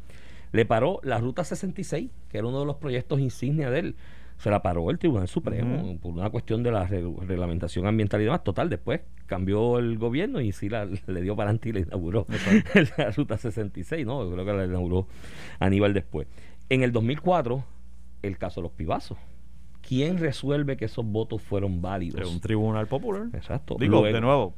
[0.52, 3.96] Le paró la Ruta 66, que era uno de los proyectos insignia de él.
[4.38, 8.42] Se la paró el Tribunal Supremo por una cuestión de la reglamentación ambiental y demás.
[8.42, 12.26] Total, después cambió el gobierno y sí la, le dio para adelante y le inauguró
[12.96, 14.24] la Ruta 66, ¿no?
[14.24, 15.06] Yo creo que la inauguró
[15.58, 16.26] Aníbal después.
[16.68, 17.62] En el 2004,
[18.22, 19.18] el caso de los pibazos
[19.90, 22.32] ¿Quién resuelve que esos votos fueron válidos?
[22.32, 23.26] un tribunal popular.
[23.32, 23.74] Exacto.
[23.76, 24.54] Digo, de nuevo.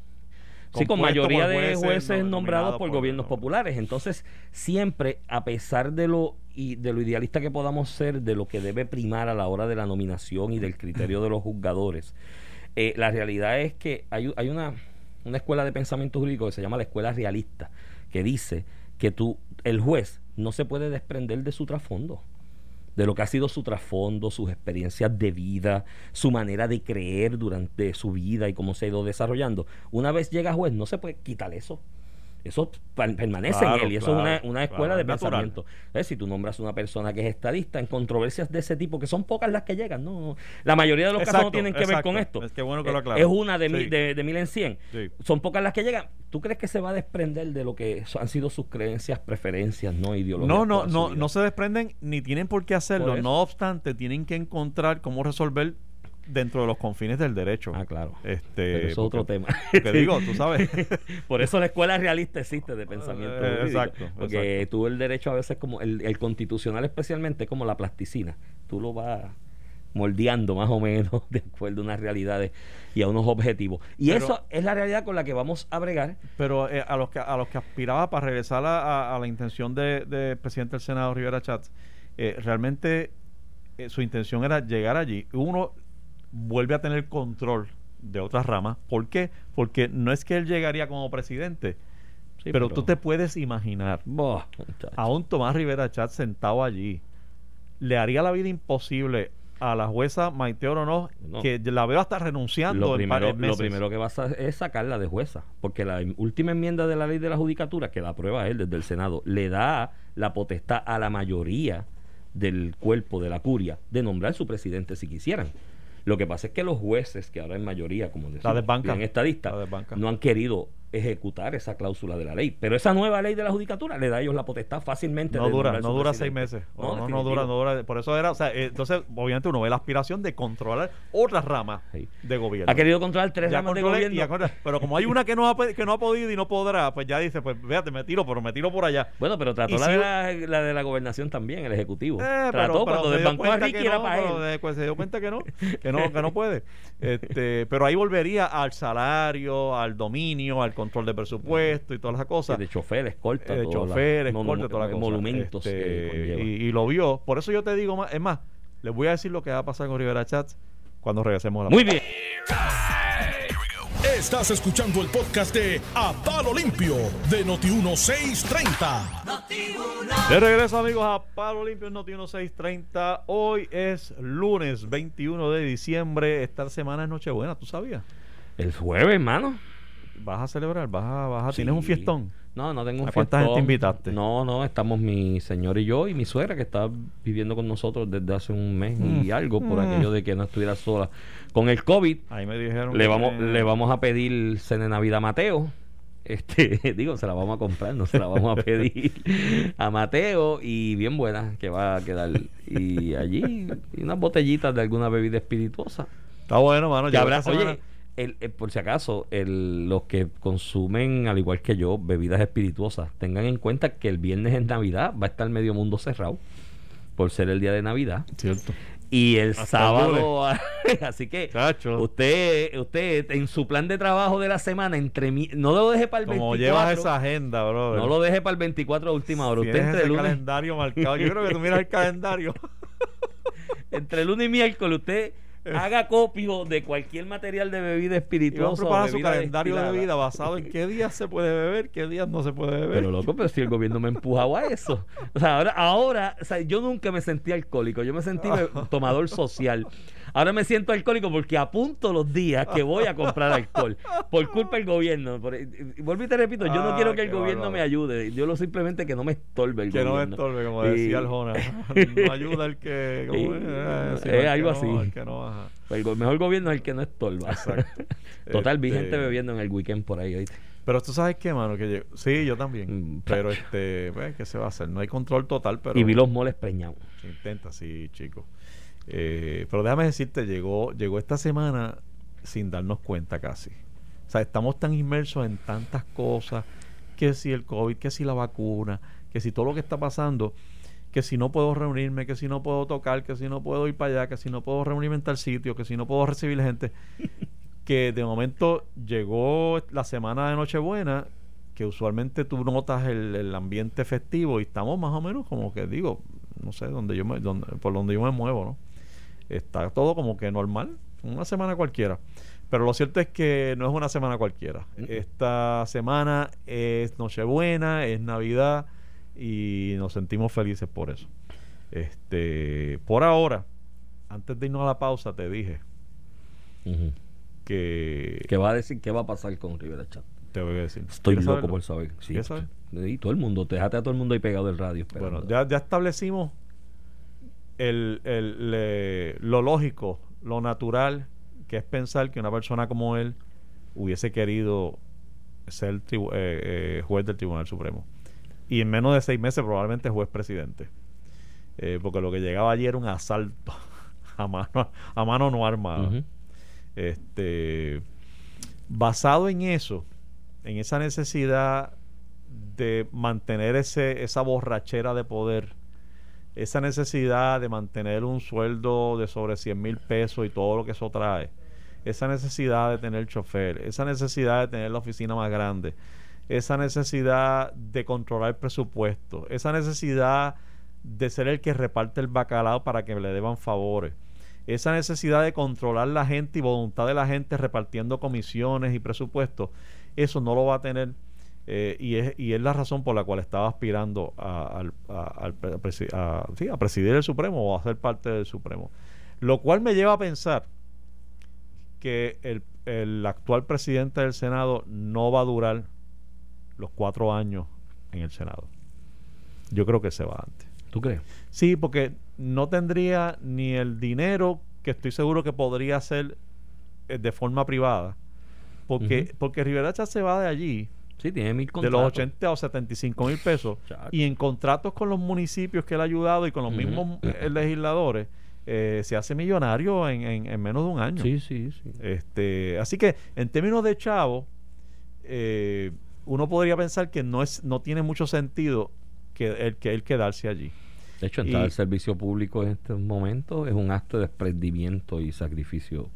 [0.74, 3.78] Sí, con mayoría de jueces, nombrados por, gobiernos populares.
[3.78, 8.46] Entonces, siempre, a pesar de lo, y de lo idealista que podamos ser, de lo
[8.46, 12.14] que debe primar a la hora de la nominación y del criterio de los juzgadores,
[12.76, 14.74] eh, la realidad es que hay, hay una,
[15.24, 17.70] una escuela de pensamiento jurídico que se llama la escuela realista,
[18.10, 18.66] que dice
[18.98, 22.20] que tú, el juez no se puede desprender de su trasfondo
[22.96, 27.38] de lo que ha sido su trasfondo, sus experiencias de vida, su manera de creer
[27.38, 29.66] durante su vida y cómo se ha ido desarrollando.
[29.90, 31.80] Una vez llega juez, no se puede quitar eso.
[32.44, 35.04] Eso per- permanece Claro, en él y eso claro, es una, una escuela claro, de
[35.04, 35.52] natural.
[35.52, 36.04] pensamiento.
[36.08, 39.24] Si tú nombras una persona que es estadista en controversias de ese tipo, que son
[39.24, 42.18] pocas las que llegan, no, la mayoría de los casos no tienen que ver con
[42.18, 42.42] esto.
[42.42, 43.20] Es que bueno que lo Eh.
[43.20, 44.78] Es una de, mil, de, de mil en cien.
[44.90, 45.10] Sí.
[45.20, 46.06] Son pocas las que llegan.
[46.30, 49.94] ¿Tú crees que se va a desprender de lo que han sido sus creencias, preferencias,
[49.94, 50.48] no ideologías?
[50.48, 53.12] No, no, no, no se desprenden ni tienen por qué hacerlo.
[53.14, 53.22] Por.
[53.22, 55.74] No obstante, tienen que encontrar cómo resolver
[56.26, 57.72] dentro de los confines del derecho.
[57.74, 58.14] Ah, claro.
[58.24, 59.46] Este, Pero eso es otro porque- tema.
[59.72, 60.70] Porque digo, tú sabes.
[61.28, 63.34] Por eso la escuela realista existe de pensamiento.
[63.36, 64.70] Eh, jurídico, exacto, Porque exacto.
[64.78, 68.36] tú el derecho a veces como el, el constitucional especialmente es como la plasticina.
[68.68, 69.24] Tú lo vas
[69.94, 72.50] moldeando más o menos de acuerdo a unas realidades
[72.94, 73.80] y a unos objetivos.
[73.98, 76.16] Y Pero- eso es la realidad con la que vamos a bregar.
[76.36, 78.80] Pero eh, a los que a los que aspiraba para regresar a,
[79.12, 81.70] a- a la intención del de presidente del Senado Rivera Chats,
[82.16, 83.10] eh, realmente
[83.78, 85.26] eh, su intención era llegar allí.
[85.32, 85.72] Uno
[86.32, 87.68] vuelve a tener control
[88.00, 88.76] de otras ramas.
[88.88, 89.30] ¿Por qué?
[89.54, 91.76] Porque no es que él llegaría como presidente,
[92.42, 94.42] Sí, pero, tú te puedes imaginar Boh,
[94.96, 97.00] a un Tomás Rivera Chats sentado allí.
[97.78, 101.40] Le haría la vida imposible a la jueza Maite Oronoz, No.
[101.40, 105.06] que la veo hasta renunciando lo primero, lo primero que vas a es sacarla de
[105.06, 108.58] jueza, porque la última enmienda de la ley de la judicatura, que la aprueba él
[108.58, 111.86] desde el Senado, le da la potestad a la mayoría
[112.34, 115.52] del cuerpo de la curia de nombrar su presidente si quisieran.
[116.04, 118.42] Lo que pasa es que los jueces, que ahora en mayoría, como decimos,
[118.96, 120.00] bien estadistas, La desbancan.
[120.00, 122.50] no han querido ejecutar esa cláusula de la ley.
[122.60, 125.46] Pero esa nueva ley de la judicatura le da a ellos la potestad fácilmente No
[125.46, 126.62] de dura, no dura seis meses.
[126.76, 127.82] No, No, dura, no dura.
[127.84, 131.44] Por eso era, o sea, eh, entonces, obviamente uno ve la aspiración de controlar otras
[131.44, 132.08] ramas Sí.
[132.22, 132.70] de gobierno.
[132.70, 134.48] Ha querido controlar tres Ya ramas de gobierno.
[134.62, 137.06] pero como hay una que no, ha, que no ha podido y no podrá, pues
[137.06, 139.08] ya dice, pues fíjate, me tiro, pero me tiro por allá.
[139.18, 142.20] Bueno, pero trató la, si- de la, la de la gobernación también, el ejecutivo.
[142.20, 144.50] Eh, trató cuando dio desbancó a Ricky era para pero él.
[144.50, 145.38] después se dio cuenta que no,
[145.80, 146.62] que no, que no puede.
[147.00, 152.26] Este, pero ahí volvería al salario, al dominio, al control de presupuesto y todas esas
[152.26, 152.58] cosas.
[152.58, 155.00] de chofer, escolta, eh, de todas las chofer, escolta, toda la cosa.
[155.00, 156.42] monumentos Este, que conlleva.
[156.42, 157.22] y, y lo vio.
[157.24, 158.40] Por eso yo te digo más, es más,
[158.82, 160.56] les voy a decir lo que va a pasar con Rivera Chats
[161.00, 162.02] cuando regresemos a la Muy bien.
[164.18, 166.94] Estás escuchando el podcast de A Palo Limpio
[167.30, 170.28] de Noti1630.
[170.28, 173.24] De regreso amigos a Palo Limpio en Noti 1630.
[173.26, 176.42] Hoy es lunes 21 de diciembre.
[176.42, 178.02] Esta semana es Nochebuena, ¿tú sabías?
[178.58, 179.56] El jueves, hermano.
[180.24, 180.88] ¿Vas a celebrar?
[180.88, 181.86] ¿Vas a, vas a- ¿Tienes un Sí.
[181.88, 182.30] fiestón?
[182.54, 183.54] No, no tengo un ¿A cuánta fiestón.
[183.56, 184.12] gente invitaste?
[184.12, 186.88] No, no, estamos mi señor y yo y mi suegra que está
[187.24, 189.32] viviendo con nosotros desde hace un mes y Mm.
[189.32, 189.80] algo por Mm.
[189.80, 191.08] aquello de que no estuviera sola.
[191.54, 194.90] Con el COVID, Ahí me dijeron le que- vamos, le vamos a pedir cena de
[194.90, 195.70] Navidad a Mateo.
[196.24, 199.12] Este, digo, se la vamos a comprar, no se la vamos a pedir
[199.78, 202.30] a Mateo y bien buena que va a quedar.
[202.66, 206.06] Y allí, y unas botellitas de alguna bebida espirituosa.
[206.42, 207.08] Está bueno, mano.
[207.08, 207.76] Que Yo habrá, semana-
[208.16, 213.10] el- el- por si acaso, el- los que consumen, al igual que yo, bebidas espirituosas,
[213.18, 216.38] tengan en cuenta que el viernes en Navidad va a estar medio mundo cerrado
[217.16, 218.24] por ser el día de Navidad.
[218.36, 218.72] Cierto.
[219.10, 220.46] Y el Hasta el sábado,
[221.02, 222.00] así que Chacho.
[222.00, 226.08] usted, usted en su plan de trabajo de la semana, entre mi- no lo deje
[226.08, 226.56] para el Como 24.
[226.86, 227.94] llevas esa agenda, bro.
[227.96, 229.60] no lo deje para el 24 a última hora.
[229.60, 231.16] Usted Tienes entre ese lunes, calendario marcado.
[231.18, 232.54] Yo creo que tú miras el calendario.
[233.90, 235.32] entre lunes y miércoles, usted
[235.64, 238.72] haga copio de cualquier material de bebida Y espirituosa.
[238.72, 242.06] o preparar su bebida calendario de vida basado en qué días se puede beber, qué
[242.06, 242.90] días no se puede beber.
[242.90, 245.06] Pero loco, pero si el gobierno me empujaba a eso.
[245.34, 248.48] O sea, ahora, ahora o sea, yo nunca me sentí alcohólico, yo me sentí
[248.90, 249.86] tomador social.
[250.34, 253.96] Ahora me siento alcohólico porque apunto los días que voy a comprar alcohol
[254.30, 255.38] por culpa del gobierno.
[255.40, 255.68] Por- y-
[255.98, 257.70] y vuelvo y te repito, yo no Ah, quiero que el gobierno bárbaro.
[257.72, 260.34] me ayude, yo lo simplemente que no me estorbe el que no me gobierno.
[260.36, 261.52] estorbe, como Y- decía el Jona.
[262.26, 263.26] No ayuda el que.
[263.28, 264.26] ¿cómo Y- es?
[264.26, 264.86] Eh, que algo no, así.
[265.18, 265.68] el no, ajá.
[265.90, 267.50] El mejor gobierno es el que no estorba.
[267.50, 268.04] Exacto.
[268.50, 270.56] Total, vi Este- gente bebiendo en el weekend por ahí, ¿oíste?
[270.84, 273.16] Pero tú sabes qué, mano, que yo- sí, yo también.
[273.18, 274.88] Mm, pero este, pues, ¿qué se va a hacer?
[274.88, 276.96] No hay control total, pero Y vi los moles preñados.
[277.20, 278.46] se intenta, sí, chico.
[279.06, 281.98] Eh, pero déjame decirte, llegó, llegó esta semana
[282.42, 283.70] sin darnos cuenta casi.
[284.26, 286.64] O sea, estamos tan inmersos en tantas cosas,
[287.16, 289.00] que si el COVID, que si la vacuna,
[289.32, 290.54] que si todo lo que está pasando,
[291.12, 293.96] que si no puedo reunirme, que si no puedo tocar, que si no puedo ir
[293.96, 296.60] para allá, que si no puedo reunirme en tal sitio, que si no puedo recibir
[296.62, 296.92] gente,
[297.84, 301.26] que de momento llegó la semana de Nochebuena,
[301.74, 305.86] que usualmente tú notas el, el ambiente festivo y estamos más o menos como que
[305.86, 306.22] digo,
[306.62, 308.91] no sé, donde yo me, donde, por donde yo me muevo, ¿no?
[309.56, 312.18] Está todo como que normal, una semana cualquiera.
[312.70, 314.86] Pero lo cierto es que no es una semana cualquiera.
[314.96, 318.86] Esta semana es Nochebuena, es Navidad
[319.36, 321.28] y nos sentimos felices por eso.
[321.90, 323.66] Este, por ahora,
[324.30, 325.80] antes de irnos a la pausa, te dije
[326.86, 327.12] Ujú.
[327.66, 329.00] que ¿Qué va a decir?
[329.00, 330.24] ¿Qué va a pasar con Rivera Chat?
[330.52, 331.04] Te voy a decir.
[331.08, 331.68] Estoy ¿Quieres loco saberlo?
[331.74, 332.12] por saber.
[332.20, 332.34] Sí,
[333.02, 335.02] sí, todo el mundo, déjate a todo el mundo ahí pegado del radio.
[335.02, 335.40] esperando.
[335.42, 336.50] Bueno, ya, ya establecimos
[337.78, 341.26] el, el- le- lo lógico, lo natural,
[341.68, 343.34] que es pensar que una persona como él
[343.94, 344.98] hubiese querido
[345.68, 348.04] ser tribu- eh, eh, juez del Tribunal Supremo.
[348.68, 350.88] Y en menos de seis meses probablemente juez presidente.
[351.78, 353.72] Eh, porque lo que llegaba allí era un asalto
[354.36, 356.08] a mano, a mano no armada.
[356.96, 358.02] Este,
[358.88, 360.04] basado en eso,
[360.64, 361.94] en esa necesidad
[362.76, 365.74] de mantener ese, esa borrachera de poder,
[366.54, 370.92] esa necesidad de mantener un sueldo de sobre 100 mil pesos y todo lo que
[370.92, 371.50] eso trae,
[372.04, 375.94] esa necesidad de tener chofer, esa necesidad de tener la oficina más grande,
[376.48, 380.56] esa necesidad de controlar el presupuesto, esa necesidad
[381.02, 384.12] de ser el que reparte el bacalao para que le deban favores,
[384.66, 389.70] esa necesidad de controlar la gente y voluntad de la gente repartiendo comisiones y presupuestos,
[390.16, 391.14] eso no lo va a tener
[391.66, 395.52] eh, y, es, y es la razón por la cual estaba aspirando a, a-
[396.12, 398.90] a- sí, a presidir el Supremo o a ser parte del Supremo.
[399.40, 400.66] Lo cual me lleva a pensar
[402.00, 405.84] que el, el actual presidente del Senado no va a durar
[406.78, 407.66] los cuatro años
[408.12, 408.64] en el Senado.
[409.70, 410.66] Yo creo que se va antes.
[410.90, 411.20] ¿Tú crees?
[411.50, 416.36] Sí, porque no tendría ni el dinero que estoy seguro que podría hacer
[417.08, 418.16] eh, de forma privada.
[418.88, 419.36] Porque, Ujú.
[419.38, 420.88] porque Rivera se va de allí
[421.22, 422.00] Sí, tiene mil de contratos.
[422.00, 423.78] los 80 o 75 mil pesos
[424.10, 427.48] y en contratos con los municipios que él ha ayudado y con los mismos eh,
[427.48, 428.26] legisladores
[428.66, 431.22] eh, se hace millonario en, en- en menos de un año.
[431.22, 431.90] Sí, sí, sí.
[432.00, 434.46] Este, así que en términos de chavo,
[435.24, 435.92] eh,
[436.26, 438.90] uno podría pensar que no es, no tiene mucho sentido
[439.34, 440.70] que él, que él quedarse allí.
[441.20, 445.30] De hecho, entrar al servicio público en estos momentos es un acto de desprendimiento y
[445.32, 446.08] sacrificio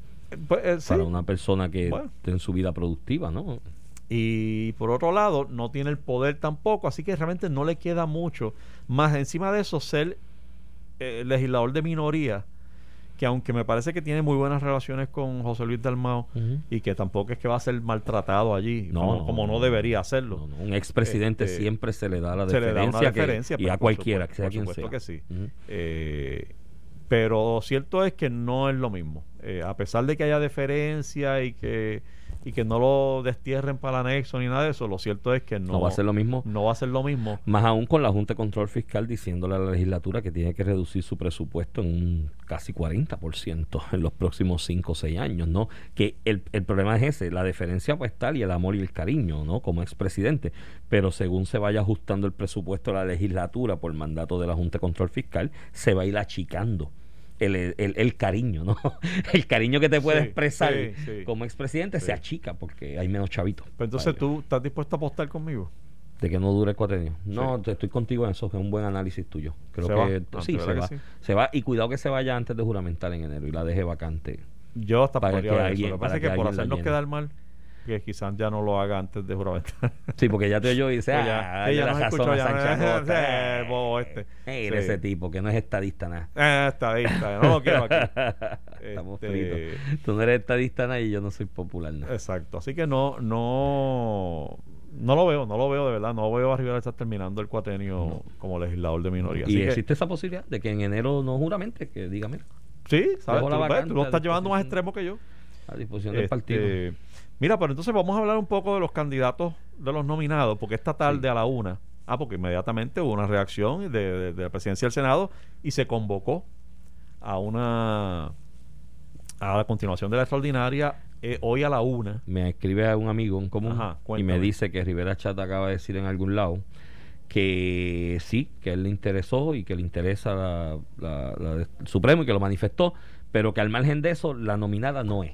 [0.48, 0.88] pues, eh, sí.
[0.88, 2.06] para una persona que Bueno.
[2.16, 3.60] esté en su vida productiva, ¿no?
[4.08, 8.06] Y por otro lado, no tiene el poder tampoco, así que realmente no le queda
[8.06, 8.54] mucho.
[8.86, 10.16] Más encima de eso, ser
[11.00, 12.44] eh, legislador de minoría,
[13.18, 16.28] que aunque me parece que tiene muy buenas relaciones con José Luis Dalmao
[16.70, 19.52] y que tampoco es que va a ser maltratado allí, No, como, no, como no,
[19.54, 20.46] no, debería hacerlo.
[20.48, 23.20] No, no, Un expresidente Este, siempre se le da la se le da deferencia, que-
[23.20, 24.90] deferencia, y a cualquiera, supuesto, que sea por quien supuesto sea.
[24.90, 25.50] que sí.
[25.68, 26.54] Eh,
[27.08, 29.24] pero cierto es que no es lo mismo.
[29.42, 32.02] Eh, a pesar de que haya deferencia y que,
[32.46, 35.42] y que no lo destierren para el anexo ni nada de eso, lo cierto es
[35.42, 36.42] que no, No va a ser lo mismo.
[36.46, 37.40] no va a ser lo mismo.
[37.44, 40.62] Más aún con la Junta de Control Fiscal diciéndole a la legislatura que tiene que
[40.62, 45.68] reducir su presupuesto en un casi 40% en los próximos 5 o 6 años, ¿no?
[45.96, 48.92] Que el, el problema es ese, la deferencia pues tal y el amor y el
[48.92, 49.58] cariño, ¿no?
[49.58, 50.52] Como expresidente.
[50.88, 54.76] Pero según se vaya ajustando el presupuesto de la legislatura por mandato de la Junta
[54.76, 56.92] de Control Fiscal, se va a ir achicando.
[57.38, 58.76] El, el- el cariño, ¿no?
[59.32, 61.24] El cariño que te puede Sí, expresar sí, sí.
[61.24, 63.66] como expresidente se achica porque hay menos chavitos.
[63.76, 65.70] Pero entonces tú estás dispuesto a apostar conmigo.
[66.20, 67.12] De que no dure el cuatrenio.
[67.26, 69.52] No, te- estoy contigo en eso, que es un buen análisis tuyo.
[69.72, 70.42] Creo Se que va.
[70.42, 70.98] sí, se ¿verdad va.
[71.20, 73.82] Se va y cuidado que se vaya antes de juramentar en enero y la deje
[73.84, 74.40] vacante.
[74.74, 75.68] Yo hasta Para podría que ver eso.
[75.72, 77.30] alguien- Lo que pasa es que por alguien hacernos quedar mal,
[77.86, 79.92] que quizás ya no lo haga antes de juramentar.
[80.16, 83.12] Sí, porque ya te oyó y dice, Pues ah, ya- la razón escuchó, ya no-.
[83.12, 84.24] Eh, bobo este.
[84.24, 84.50] Sí.
[84.74, 86.28] ese tipo que no es estadista nada.
[86.34, 87.94] Eh, estadista, no lo quiero aquí.
[88.82, 89.30] Estamos Este,
[89.78, 90.02] fritos.
[90.04, 92.12] Tú no eres estadista nada y yo no soy popular nada.
[92.12, 92.58] Exacto.
[92.58, 94.58] Así que no, no,
[94.92, 96.14] no lo veo, no lo veo de verdad.
[96.14, 99.44] No veo a Rivera estar terminando el cuatenio como legislador de minoría.
[99.44, 102.44] Así y que- existe esa posibilidad de que en enero no juramente, que diga, mira,
[102.88, 103.42] sí, ¿sabes?
[103.42, 105.18] Tú, la ves, tú lo estás llevando más extremo que yo.
[105.68, 106.60] a disposición del Este, partido.
[107.38, 110.74] Mira, pero entonces vamos a hablar un poco de los candidatos de los nominados, porque
[110.74, 111.28] esta tarde Sí.
[111.28, 114.92] a la una, ah, porque inmediatamente hubo una reacción de, de- de la presidencia del
[114.92, 115.30] Senado
[115.62, 116.44] y se convocó
[117.20, 118.32] a una
[119.38, 122.22] a la continuación de la extraordinaria eh, hoy a la una.
[122.26, 125.66] me escribe a un amigo en común Ajá, y me dice que Rivera Chat acaba
[125.66, 126.58] de decir en algún lado
[127.28, 132.22] que sí, que él le interesó y que le interesa la, la- la del Supremo
[132.22, 132.94] y que lo manifestó,
[133.32, 135.32] pero que al margen de eso, la nominada no es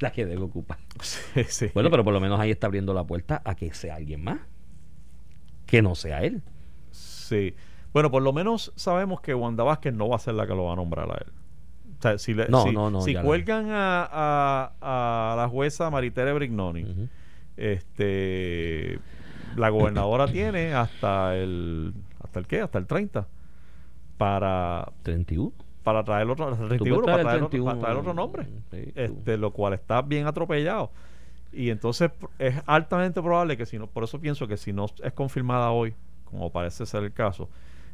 [0.00, 0.78] la que debe ocupar.
[1.00, 1.66] Sí, sí.
[1.74, 4.38] Bueno, pero por lo menos ahí está abriendo la puerta a que sea alguien más,
[5.66, 6.42] que no sea él.
[6.90, 7.54] Sí.
[7.92, 10.64] Bueno, por lo menos sabemos que Wanda Vázquez no va a ser la que lo
[10.64, 11.32] va a nombrar a él.
[11.98, 15.48] O sea, si, le- No, si- no, no, si la- cuelgan a, a- a la
[15.48, 17.08] jueza Maritere Brignoni,
[17.56, 18.98] este
[19.56, 23.26] la gobernadora tiene hasta el hasta el qué hasta el 30
[24.18, 25.52] para 31.
[25.86, 28.92] Para traer otro el 31, puedes para, traer otro, para 31, traer otro nombre sí,
[28.96, 30.90] este lo cual está bien atropellado
[31.52, 32.10] y entonces
[32.40, 35.94] es altamente probable que si no por eso pienso que si no es confirmada hoy
[36.24, 37.48] como parece ser el caso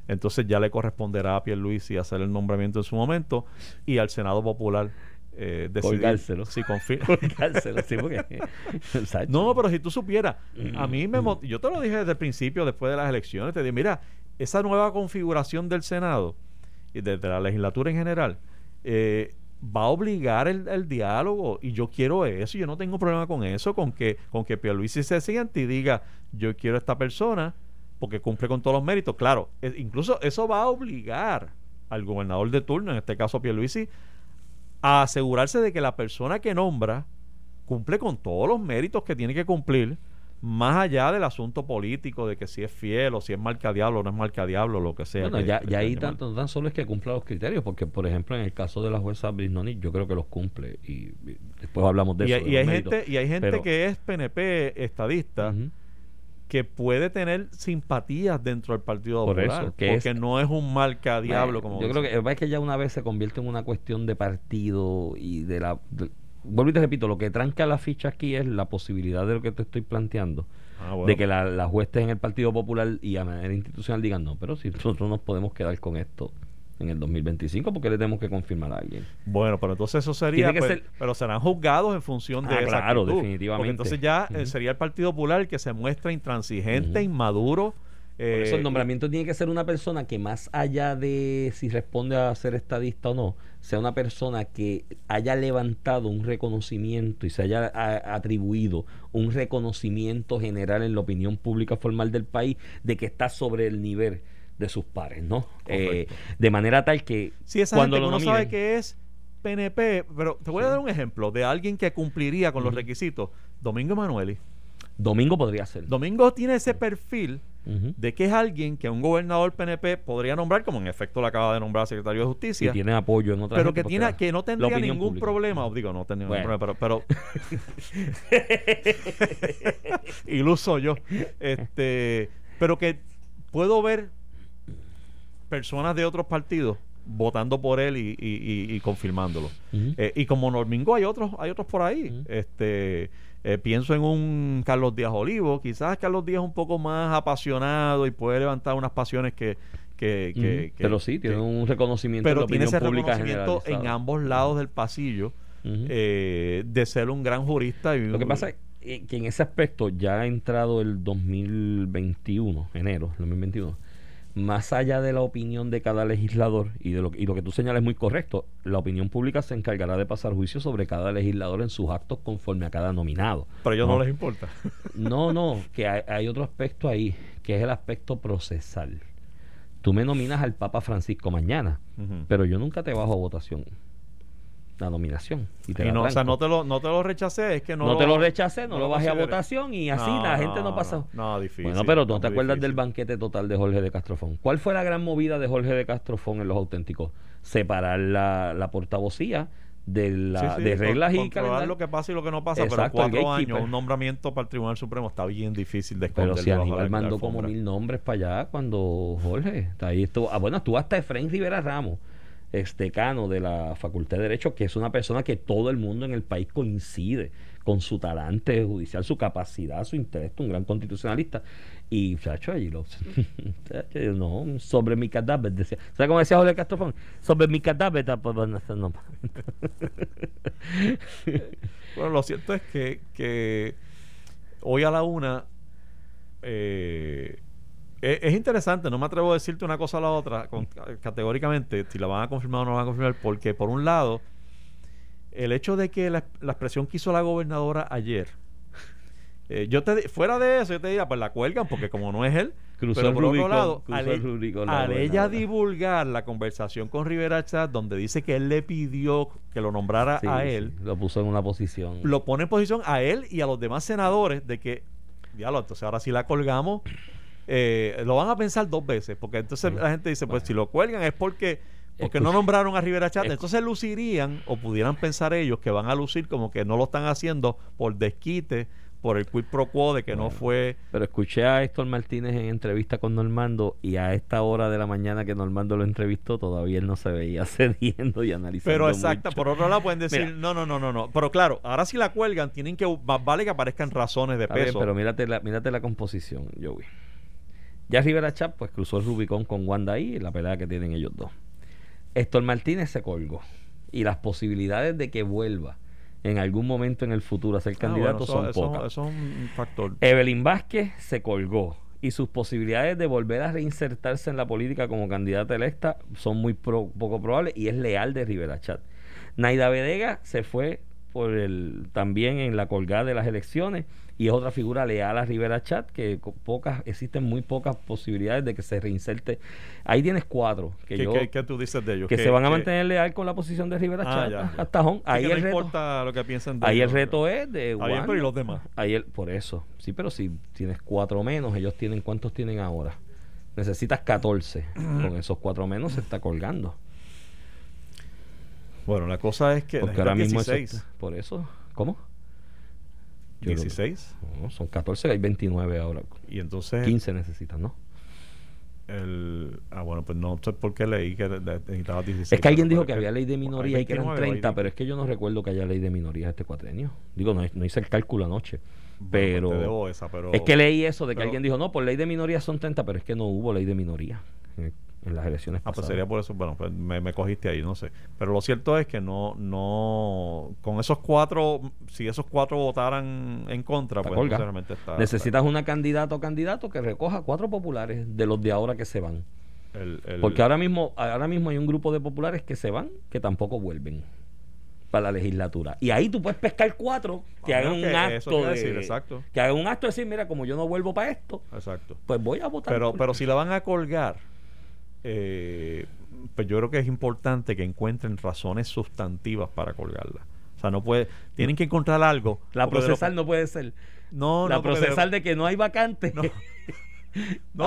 [0.09, 3.45] entonces ya le corresponderá a Pierluisi hacer el nombramiento en su momento
[3.85, 4.89] y al Senado Popular
[5.35, 6.45] eh, decidir Colgárselo.
[6.47, 6.63] si.
[7.07, 8.39] Colgárselo, sí, porque-.
[9.29, 10.37] No, pero si tú supieras,
[10.77, 11.11] a mí Mm.
[11.11, 13.73] me mot- yo te lo dije desde el principio, después de las elecciones, te dije,
[13.73, 14.01] mira,
[14.39, 16.35] esa nueva configuración del Senado
[16.95, 18.39] y desde la legislatura en general
[18.85, 19.35] eh,
[19.65, 23.45] va a obligar el, el diálogo y yo quiero eso, yo no tengo problema con
[23.45, 27.55] eso, con que con que Pierluisi se siente y diga, yo quiero a esta persona
[27.99, 29.15] porque cumple con todos los méritos.
[29.15, 31.51] Claro, e- incluso eso va a obligar
[31.89, 33.89] al gobernador de turno, en este caso Pierluisi,
[34.81, 37.07] a asegurarse de que la persona que nombra
[37.65, 39.99] cumple con todos los méritos que tiene que cumplir,
[40.45, 44.01] más allá del asunto político de que si es fiel o si es marca diablo
[44.01, 45.23] o no es marca diablo, lo que sea.
[45.29, 47.87] Bueno, que- ya, que ya ahí tanto, tan solo es que cumpla los criterios, porque
[47.87, 50.93] por ejemplo en el caso de la jueza Brignoni, yo creo que los cumple y,
[50.93, 51.15] y
[51.61, 52.45] después hablamos de Y, eso.
[52.45, 52.93] de y hay méritos.
[52.93, 55.55] gente, y hay gente Pero- que es PNP estadista
[56.49, 60.51] que puede tener simpatías dentro del Partido Por Popular, eso, que porque es- no es
[60.51, 63.41] un marca diablo Bueno, como yo creo que es que ya una vez se convierte
[63.41, 66.11] en una cuestión de partido y de la de-
[66.45, 69.43] vuelvo y te repito lo que tranca la ficha aquí es la posibilidad de lo
[69.43, 70.47] que te estoy planteando
[70.81, 71.07] Ah, bueno.
[71.07, 74.37] de que la- las huestes en el Partido Popular y a manera institucional digan no
[74.37, 76.33] pero si nosotros nos podemos quedar con esto
[76.81, 80.53] en el 2025 porque le tenemos que confirmar a alguien Bueno, pero entonces eso sería,
[80.53, 83.21] pues, ser- pero serán juzgados en función de Ah, esa claro, actitud.
[83.23, 83.59] definitivamente.
[83.61, 87.75] Porque entonces ya eh, sería el Partido Popular el que se muestra intransigente, inmaduro.
[88.17, 91.69] Por eso eh, el nombramiento tiene que ser una persona que más allá de si
[91.69, 97.31] responde a ser estadista o no, sea una persona que haya levantado un reconocimiento y
[97.31, 102.97] se haya a- atribuido un reconocimiento general en la opinión pública formal del país de
[102.99, 104.21] que está sobre el nivel
[104.59, 105.47] de sus pares, ¿no?
[105.67, 106.07] Eh,
[106.39, 108.99] de manera tal que Si esa cuando gente que lo uno sabe que es
[109.43, 110.71] PNP, pero te voy a Sí.
[110.71, 113.31] dar un ejemplo de alguien que cumpliría con los requisitos.
[113.61, 114.39] Domingo Emanueli.
[114.99, 115.87] Domingo podría ser.
[115.89, 120.79] Domingo tiene ese perfil De que es alguien que un gobernador PNP podría nombrar, como
[120.79, 123.73] en efecto lo acaba de nombrar secretario de y Justicia, tiene apoyo en otra pero
[123.73, 125.25] que tiene la- que no la tendría ningún pública.
[125.27, 127.05] problema, digo, no tendría ningún problema, pero, pero
[130.27, 130.97] iluso yo,
[131.41, 132.99] este, pero que
[133.51, 134.09] puedo ver
[135.49, 139.51] personas de otros partidos votando por él y, y- y- y confirmándolo.
[139.73, 142.23] Eh, y como Normingo hay otros, hay otros por ahí.
[142.29, 143.11] Este
[143.45, 148.07] eh, pienso en un Carlos Díaz Olivo, quizás Carlos Díaz es un poco más apasionado
[148.07, 149.57] y puede levantar unas pasiones que,
[149.97, 150.77] que, que- Ujú.
[150.77, 154.59] que- pero sí, tiene un reconocimiento en pero la tiene ese reconocimiento en ambos lados
[154.59, 155.33] del pasillo
[155.65, 157.97] eh, de ser un gran jurista.
[157.97, 158.49] Y Lo que pasa
[158.81, 163.77] es que en ese aspecto ya ha entrado el 2021, enero 2021.
[164.35, 167.53] Más allá de la opinión de cada legislador y de lo, y lo que tú
[167.53, 171.61] señalas es muy correcto, la opinión pública se encargará de pasar juicio sobre cada legislador
[171.61, 173.47] en sus actos conforme a cada nominado.
[173.63, 174.01] pero a ellos no, No.
[174.01, 174.49] les importa.
[174.95, 179.01] No, no, que hay, hay otro aspecto ahí, que es el aspecto procesal.
[179.83, 181.81] Tú me nominas al Papa Francisco mañana,
[182.29, 183.65] pero yo nunca te bajo a votación
[184.83, 185.49] la nominación.
[185.67, 187.63] Y, te Y la no, o sea, no te lo, no te lo rechacé, es
[187.63, 190.11] que no, no, te lo rechacé, no, no lo lo bajé a votación y así
[190.23, 191.05] la gente no pasa.
[191.13, 191.65] No, difícil.
[191.65, 194.39] bueno, pero ¿tú no te acuerdas del banquete total de Jorge de Castrofón?
[194.43, 197.11] ¿Cuál fue la gran movida de Jorge de Castrofón en los auténticos?
[197.43, 199.49] Separar la, la portavocía
[199.87, 201.67] de, la, Sí, sí, de reglas y calendario.
[201.67, 204.45] lo que pasa y lo que no pasa, Exacto, pero cuatro años, un nombramiento para
[204.45, 206.35] el Tribunal Supremo está bien difícil de esconder.
[206.35, 210.59] Pero si Aníbal mandó como mil nombres para allá cuando Jorge, ahí estuvo, ah, bueno,
[210.59, 211.99] estuvo hasta Efraín Rivera Ramos,
[212.53, 216.05] ex decano de la Facultad de Derecho, que es una persona que todo el mundo
[216.05, 217.33] en el país coincide
[217.65, 221.43] con su talante judicial, su capacidad, su intelecto, un gran constitucionalista.
[221.89, 222.85] Y, chacho, allí lo.
[224.15, 225.79] no, sobre mi cadáver, decía.
[225.93, 226.95] ¿Sabes cómo decía Jorge Castrofón?
[227.21, 228.37] Sobre mi cadáver, pues,
[228.77, 228.93] no.
[231.95, 233.75] Bueno, lo cierto es que, que
[234.63, 235.45] hoy a la una
[236.41, 237.39] eh,
[238.03, 240.69] es, es interesante, no me atrevo a decirte una cosa a la otra con-
[241.01, 243.85] categóricamente, si la van a confirmar o no la van a confirmar, porque por un
[243.85, 244.21] lado,
[245.31, 248.29] el hecho de que la, la expresión que hizo la gobernadora ayer,
[249.49, 252.25] eh, yo te fuera de eso, yo te diría, pues la cuelgan, porque como no
[252.25, 256.25] es él, Cruzó pero por otro lado, al, el Rubicón la al ella divulgar la
[256.25, 260.41] conversación con Rivera Chat, donde dice que él le pidió que lo nombrara Sí, a
[260.43, 262.01] sí, él, lo puso en una posición.
[262.03, 264.83] lo pone en posición a él y a los demás senadores de que,
[265.35, 266.83] diablo, entonces ahora si la colgamos,
[267.55, 270.69] eh, lo van a pensar dos veces, porque entonces la gente dice, pues si lo
[270.69, 271.61] cuelgan es porque
[271.99, 275.95] porque no nombraron a Rivera Chat, entonces lucirían o pudieran pensar ellos que van a
[275.95, 278.69] lucir como que no lo están haciendo por desquite,
[279.03, 282.47] por el quid pro quo de que no fue Pero escuché a Héctor Martínez en
[282.47, 286.79] entrevista con Normando y a esta hora de la mañana que Normando lo entrevistó todavía
[286.79, 289.31] él no se veía cediendo y analizando Pero mucho.
[289.37, 290.37] por otro lado pueden decir, Mira.
[290.37, 291.11] no, no, no, no, no.
[291.11, 294.67] Pero claro, ahora si la cuelgan, tienen que, más vale que aparezcan razones de bien,
[294.67, 294.79] peso.
[294.79, 296.87] pero mírate la, mírate la composición, Joey.
[297.93, 301.13] Ya Rivera Chap pues cruzó el Rubicón con Wanda ahí, la pelea que tienen ellos
[301.15, 301.31] dos.
[302.15, 303.41] Héctor Martínez se colgó.
[303.95, 305.77] y las posibilidades de que vuelva
[306.25, 308.85] en algún momento en el futuro a ser Ah, candidato bueno, eso- son eso- pocas.
[308.87, 309.97] Eso es un factor.
[310.01, 315.09] Evelyn Vázquez se colgó y sus posibilidades de volver a reinsertarse en la política como
[315.09, 318.81] candidata electa son muy pro- poco probables y es leal de Rivera Chat.
[319.37, 320.81] Naida Vedega se fue
[321.13, 323.85] por el también en la colgada de las elecciones
[324.23, 328.55] y es otra figura leal a Rivera Chat que pocas existen muy pocas posibilidades de
[328.55, 329.41] que se reinserte.
[329.85, 332.09] Ahí tienes cuatro que ¿Qué, yo qué- qué tú dices de ellos?
[332.09, 334.55] que se van a mantener leal con la posición de Rivera Ah, Chat ya, ya.
[334.63, 337.51] hasta Ahí que el no reto, importa lo que piensen de ahí el reto es
[337.51, 338.61] de bien, pero ¿y los demás?
[338.77, 339.67] Ahí el- por eso.
[339.79, 342.95] Sí, pero si tienes cuatro menos, ellos tienen cuántos tienen ahora.
[343.57, 344.65] Necesitas 14.
[344.75, 346.77] Con esos cuatro menos se está colgando.
[348.87, 350.75] Bueno, la cosa es que Porque ahora mismo eso 16.
[350.81, 351.49] está- por eso.
[351.75, 351.97] ¿Cómo?
[353.43, 354.15] Yo creo que- 16.
[354.41, 356.03] no, son 14, hay 29 ahora.
[356.29, 357.75] Y entonces 15 necesitan, ¿no?
[358.89, 362.33] el ah bueno, pues no sé por qué leí que necesitaba 16.
[362.33, 364.25] Es que alguien pero dijo que había ley de minoría y que eran 29 o
[364.25, 366.91] hay 30, pero es que yo no recuerdo que haya ley de minoría este cuatrenio.
[367.15, 368.61] Digo, no, no hice el cálculo anoche.
[369.11, 371.59] Pero pues te debo esa, pero es que leí eso de que pero- alguien dijo,
[371.59, 374.21] no, por ley de minoría son 30, pero es que no hubo ley de minoría
[375.05, 377.75] en, las elecciones Ah, pues sería por eso, bueno, pues me, me cogiste ahí, no
[377.75, 377.91] sé.
[378.19, 383.63] Pero lo cierto es que no, no, con esos cuatro, si esos cuatro votaran en
[383.63, 384.97] contra, Está pues realmente está.
[384.99, 389.01] Necesitas una candidata o candidato que recoja cuatro populares de los de ahora que se
[389.01, 389.25] van.
[389.75, 392.91] el- el- Porque ahora mismo, ahora mismo hay un grupo de populares que se van,
[393.11, 394.03] que tampoco vuelven
[394.91, 395.79] para la legislatura.
[395.81, 399.25] Y ahí tú puedes pescar cuatro que Ah, hagan un acto de, decir, exacto.
[399.33, 401.97] que hagan un acto de decir, mira, como yo no vuelvo para esto, Exacto.
[402.07, 402.75] pues voy a votar.
[402.75, 404.17] Pero, por- pero si la van a colgar,
[405.05, 405.87] eh,
[406.35, 410.23] pues yo creo que es importante que encuentren razones sustantivas para colgarla.
[410.57, 412.41] O sea, no puede, tienen que encontrar algo.
[412.53, 413.73] la lo- procesal no puede ser.
[414.13, 416.13] no, la no, procesal de que no hay vacante.
[416.15, 416.23] No,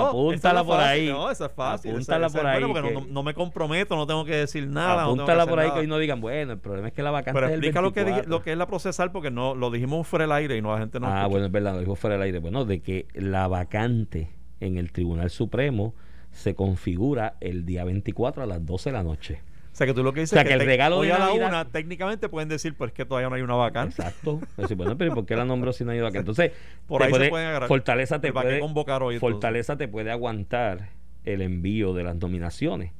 [0.08, 1.08] Apúntala la por fácil, ahí.
[1.08, 1.92] No, esa es fácil.
[1.92, 4.66] Apúntala esa por ahí buena porque que- no, no me comprometo, no tengo que decir
[4.66, 5.04] nada.
[5.04, 5.74] no Apúntala por ahí nada.
[5.74, 7.80] que hoy no digan, bueno, el problema es que la vacante Pero es el explica
[7.80, 8.30] lo que, dije- 24.
[8.38, 10.78] lo que es la procesal porque no lo dijimos fuera del aire y no la
[10.80, 11.26] gente no ah, escucha.
[11.28, 12.38] bueno, es verdad, lo dijo fuera del aire.
[12.40, 15.94] Bueno, de que la vacante en el Tribunal Supremo
[16.36, 19.40] se configura el día 24 a las 12 de la noche.
[19.72, 21.12] O sea, que tú lo que dices O sea, que el te- regalo hoy de
[21.12, 23.96] a la Navidad- una, técnicamente pueden decir, pues que todavía no hay una vacante.
[24.00, 24.40] Exacto.
[24.56, 26.20] Decir, bueno, pero ¿y ¿por qué la nombró si no hay vacante?
[26.20, 26.52] Entonces,
[26.86, 27.68] Por ahí se puede- pueden agarrar.
[27.68, 29.32] Fortaleza te ¿Para qué puede, convocar hoy, entonces?
[29.34, 30.90] Fortaleza te puede aguantar
[31.24, 32.92] el envío de las nominaciones.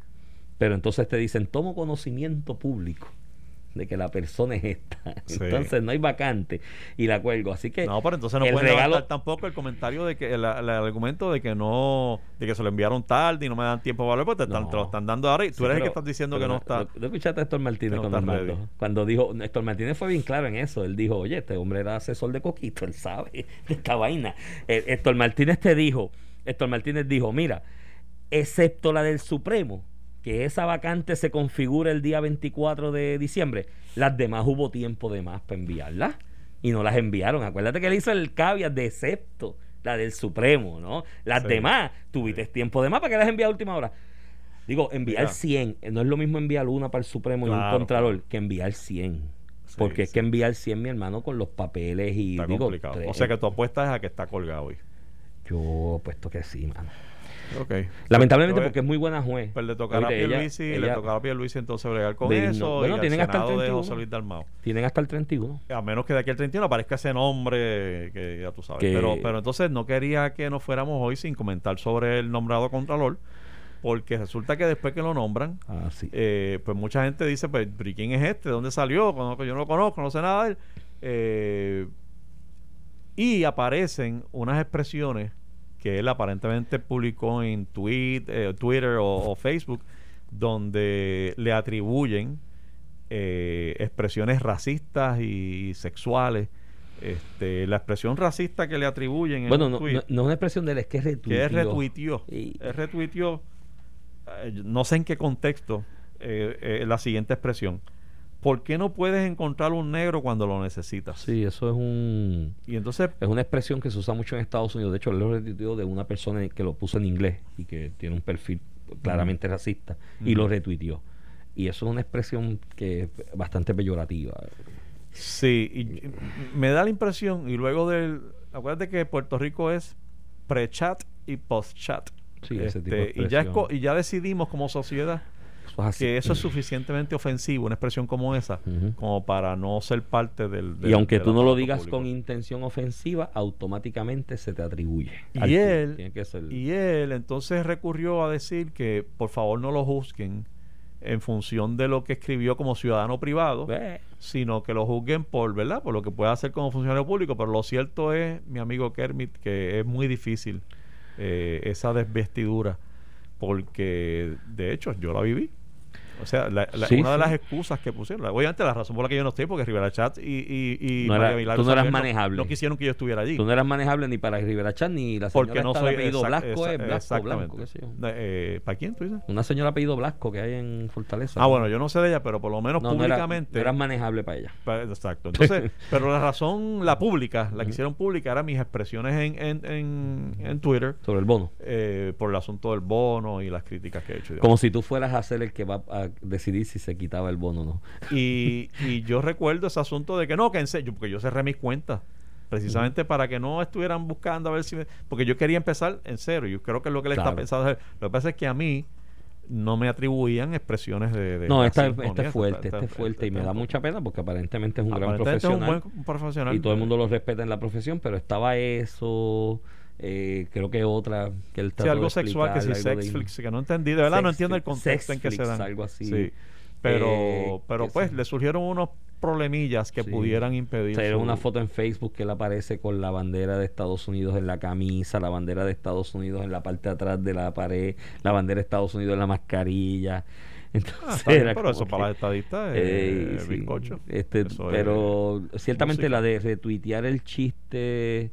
[0.59, 3.09] Pero entonces te dicen, tomo conocimiento público
[3.77, 4.99] de que la persona es esta.
[5.27, 5.39] Sí.
[5.41, 6.61] Entonces no hay vacante
[6.97, 7.53] y la cuelgo.
[7.53, 10.27] Así que No, pero entonces no el pueden regalo- levantar tampoco el comentario de que
[10.35, 13.65] el, el argumento de que no, de que se lo enviaron tarde y no me
[13.65, 14.69] dan tiempo de valor, pues te, están, No.
[14.69, 16.57] te lo están dando ahora y tú Sí, eres el que estás diciendo que no
[16.57, 16.81] está.
[16.85, 20.47] ¿No, no escuchaste a Héctor Martínez no cuando, cuando dijo, Héctor Martínez fue bien claro
[20.47, 20.85] en eso.
[20.85, 23.31] Él dijo, oye, este hombre era asesor de Coquito, él sabe
[23.69, 24.35] de esta vaina.
[24.69, 26.11] Eh, Héctor Martínez te dijo,
[26.45, 27.63] Héctor Martínez dijo, mira,
[28.31, 29.83] excepto la del Supremo,
[30.27, 35.23] que esa vacante se configura el día 24 de diciembre, las demás hubo tiempo de
[35.23, 36.17] más para enviarlas
[36.63, 37.45] y no las enviaron.
[37.45, 41.05] Acuérdate que él hizo el caveat de excepto la del Supremo, ¿no?
[41.25, 41.49] Las Sí.
[41.49, 43.93] demás, tuviste tiempo de más para que las envías a última hora.
[44.67, 45.33] Digo, enviar Mira.
[45.33, 48.13] 100, eh, no es lo mismo enviar una para el Supremo y un Claro, Contralor
[48.15, 48.27] claro.
[48.29, 49.21] que enviar 100.
[49.67, 52.95] Sí, Porque es que enviar 100, mi hermano, con los papeles y Está digo, complicado.
[52.95, 54.77] tres- O sea que tu apuesta es a que está colgado hoy.
[55.49, 56.91] yo puesto que sí, mano.
[58.09, 59.51] Lamentablemente porque es muy buena juez.
[59.53, 62.47] Pues le tocará a Oíste, ella- Pierluisi, le tocará a Pierluisi entonces bregar con de-
[62.47, 63.83] eso no, bueno, y tienen al hasta el Senado de 31.
[63.83, 64.45] José Luis Dalmau.
[64.63, 65.61] Tienen hasta el 31.
[65.69, 68.81] A menos que de aquí al 31 aparezca ese nombre que ya tú sabes.
[68.81, 72.71] Que- Pero, pero entonces no quería que nos fuéramos hoy sin comentar sobre el nombrado
[72.71, 73.19] Contralor,
[73.83, 76.09] porque resulta que después que lo nombran, Ah, sí.
[76.13, 78.49] eh, pues mucha gente dice, pues, ¿pero quién es este?
[78.49, 79.15] ¿De dónde salió?
[79.39, 80.59] Yo no lo conozco, no sé nada de él.
[81.03, 81.87] Eh,
[83.17, 85.33] y aparecen unas expresiones
[85.81, 89.83] que él aparentemente publicó en tweet, eh, Twitter o, o Facebook,
[90.31, 92.39] donde le atribuyen
[93.11, 96.49] eh, expresiones racistas y sexuales.
[97.03, 100.33] Este, la expresión racista que le atribuyen en bueno, no, tweet, no, no es una
[100.35, 101.31] expresión de él, es que retuiteó.
[101.39, 102.25] que él retuiteó.
[102.31, 103.43] Y- Él retuiteó,
[104.43, 105.85] eh, no sé en qué contexto,
[106.21, 107.81] eh, la siguiente expresión.
[108.47, 111.19] ¿Por qué no puedes encontrar un negro cuando lo necesitas?
[111.19, 112.55] Sí, eso es un...
[112.65, 114.93] Y entonces, Es una expresión que se usa mucho en Estados Unidos.
[114.93, 117.91] De hecho, él lo retuiteó de una persona que lo puso en inglés y que
[117.97, 118.61] tiene un perfil
[119.03, 121.03] claramente racista y lo retuiteó.
[121.57, 124.35] Y eso es una expresión que es bastante peyorativa.
[125.11, 128.21] sí, y, me da la impresión, y luego del...
[128.53, 129.97] Acuérdate que Puerto Rico es
[130.47, 132.11] pre-chat y post-chat.
[132.43, 135.21] Sí, ese tipo de Este, y, ya y ya decidimos como sociedad
[135.91, 138.61] es que eso es suficientemente ofensivo, una expresión como esa,
[138.97, 140.81] como para no ser parte del...
[140.81, 141.97] del- y aunque del tú no lo digas público.
[141.99, 145.13] con intención ofensiva, automáticamente se te atribuye.
[145.35, 149.71] Y él- Tiene que ser- Y él entonces recurrió a decir que por favor no
[149.71, 150.47] lo juzguen
[151.03, 153.69] en función de lo que escribió como ciudadano privado,
[154.19, 155.83] sino que lo juzguen por, ¿verdad?
[155.83, 157.37] Por lo que puede hacer como funcionario público.
[157.37, 160.63] Pero lo cierto es, mi amigo Kermit, que es muy difícil
[161.19, 162.79] eh, esa desvestidura,
[163.39, 165.51] porque de hecho yo la viví.
[166.23, 169.05] O sea, la- la- Sí, una de las excusas que pusieron, obviamente la razón por
[169.05, 171.65] la que yo no estoy, porque Rivera Chat y, y, y No era- María Milagros
[171.65, 172.37] tú no eras manejable.
[172.37, 173.37] No, quisieron que yo estuviera allí.
[173.37, 176.21] Tú no eras manejable ni para Rivera Chat ni la señora porque no soy apellido
[176.23, 177.37] exact- Blasco, exa- es Blasco, exactamente.
[177.37, 177.89] Blanco, qué sé yo.
[178.09, 179.21] Eh, ¿Para quién tú dices?
[179.29, 181.43] Una señora apellido Blasco que hay en Fortaleza.
[181.43, 183.61] Ah, bueno, yo no sé de ella, pero por lo menos no, no era- públicamente.
[183.61, 184.53] eras manejable para ella.
[184.85, 185.29] Exacto.
[185.31, 189.67] Entonces, pero la razón, la pública, la que hicieron pública, eran mis expresiones en, en,
[189.67, 191.53] en, en Twitter Sobre el bono.
[191.61, 194.35] eh, por el asunto del bono y las críticas que he hecho.
[194.35, 194.41] demás.
[194.43, 197.37] Como si tú fueras a ser el que va a decidir si se quitaba el
[197.37, 197.83] bono o no.
[198.11, 201.43] Y, y yo recuerdo ese asunto de que no, que en serio, porque yo cerré
[201.43, 202.01] mis cuentas
[202.49, 206.17] precisamente para que no estuvieran buscando a ver si me- porque yo quería empezar en
[206.17, 207.31] cero yo creo que es lo que le Claro.
[207.31, 208.85] está pensando lo que pasa es que a mí
[209.49, 213.31] no me atribuían expresiones de, de No, esta, es fuerte, esta- esta es fuerte y
[213.33, 216.55] me da mucha pena porque aparentemente es un gran aparentemente es un profesional buen profesional
[216.57, 219.61] y todo el mundo lo respeta en la profesión, pero estaba eso,
[219.99, 223.59] eh, creo que otra que él Sí, algo sexual, que si de- sexflix, que no
[223.61, 225.61] entendí, de verdad no entiendo el contexto en que se dan.
[225.63, 226.05] algo así.
[226.05, 226.33] Sí.
[226.83, 228.17] Pero, Eh, pero pues sí.
[228.17, 228.91] le surgieron unos
[229.21, 230.11] problemillas que Sí.
[230.11, 230.95] pudieran impedir.
[230.95, 234.47] Su- una foto en Facebook que él aparece con la bandera de Estados Unidos en
[234.47, 237.97] la camisa, la bandera de Estados Unidos en la parte de atrás de la pared,
[238.23, 240.25] la bandera de Estados Unidos en la mascarilla.
[240.75, 243.49] Entonces, Ah, está bien, era pero eso que- para las estadistas es Eh, sí.
[243.57, 244.01] bizcocho.
[244.09, 246.11] Este, es pero ciertamente música.
[246.11, 248.31] la de retuitear el chiste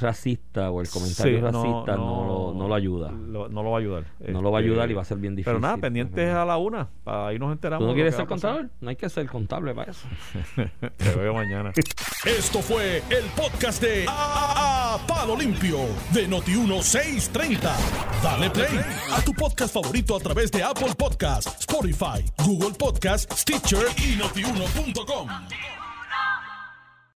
[0.00, 3.10] racista o el comentario Sí, no, racista no, lo- no lo ayuda.
[3.10, 4.04] lo- no lo va a ayudar.
[4.28, 5.52] no lo va a Este, ayudar y va a ser bien difícil.
[5.52, 6.88] Pero nada, pendientes a la una.
[7.04, 7.84] para Ahí nos enteramos.
[7.84, 8.68] ¿Tú no quieres ser contador?
[8.80, 10.06] No hay que ser contable para eso.
[10.96, 11.72] Te veo mañana.
[12.24, 15.78] Esto fue el podcast de A Palo Limpio
[16.12, 17.70] de Noti1630.
[18.22, 18.80] Dale play
[19.12, 25.28] a tu podcast favorito a través de Apple Podcasts, Spotify, Google Podcasts, Stitcher y notiuno.com.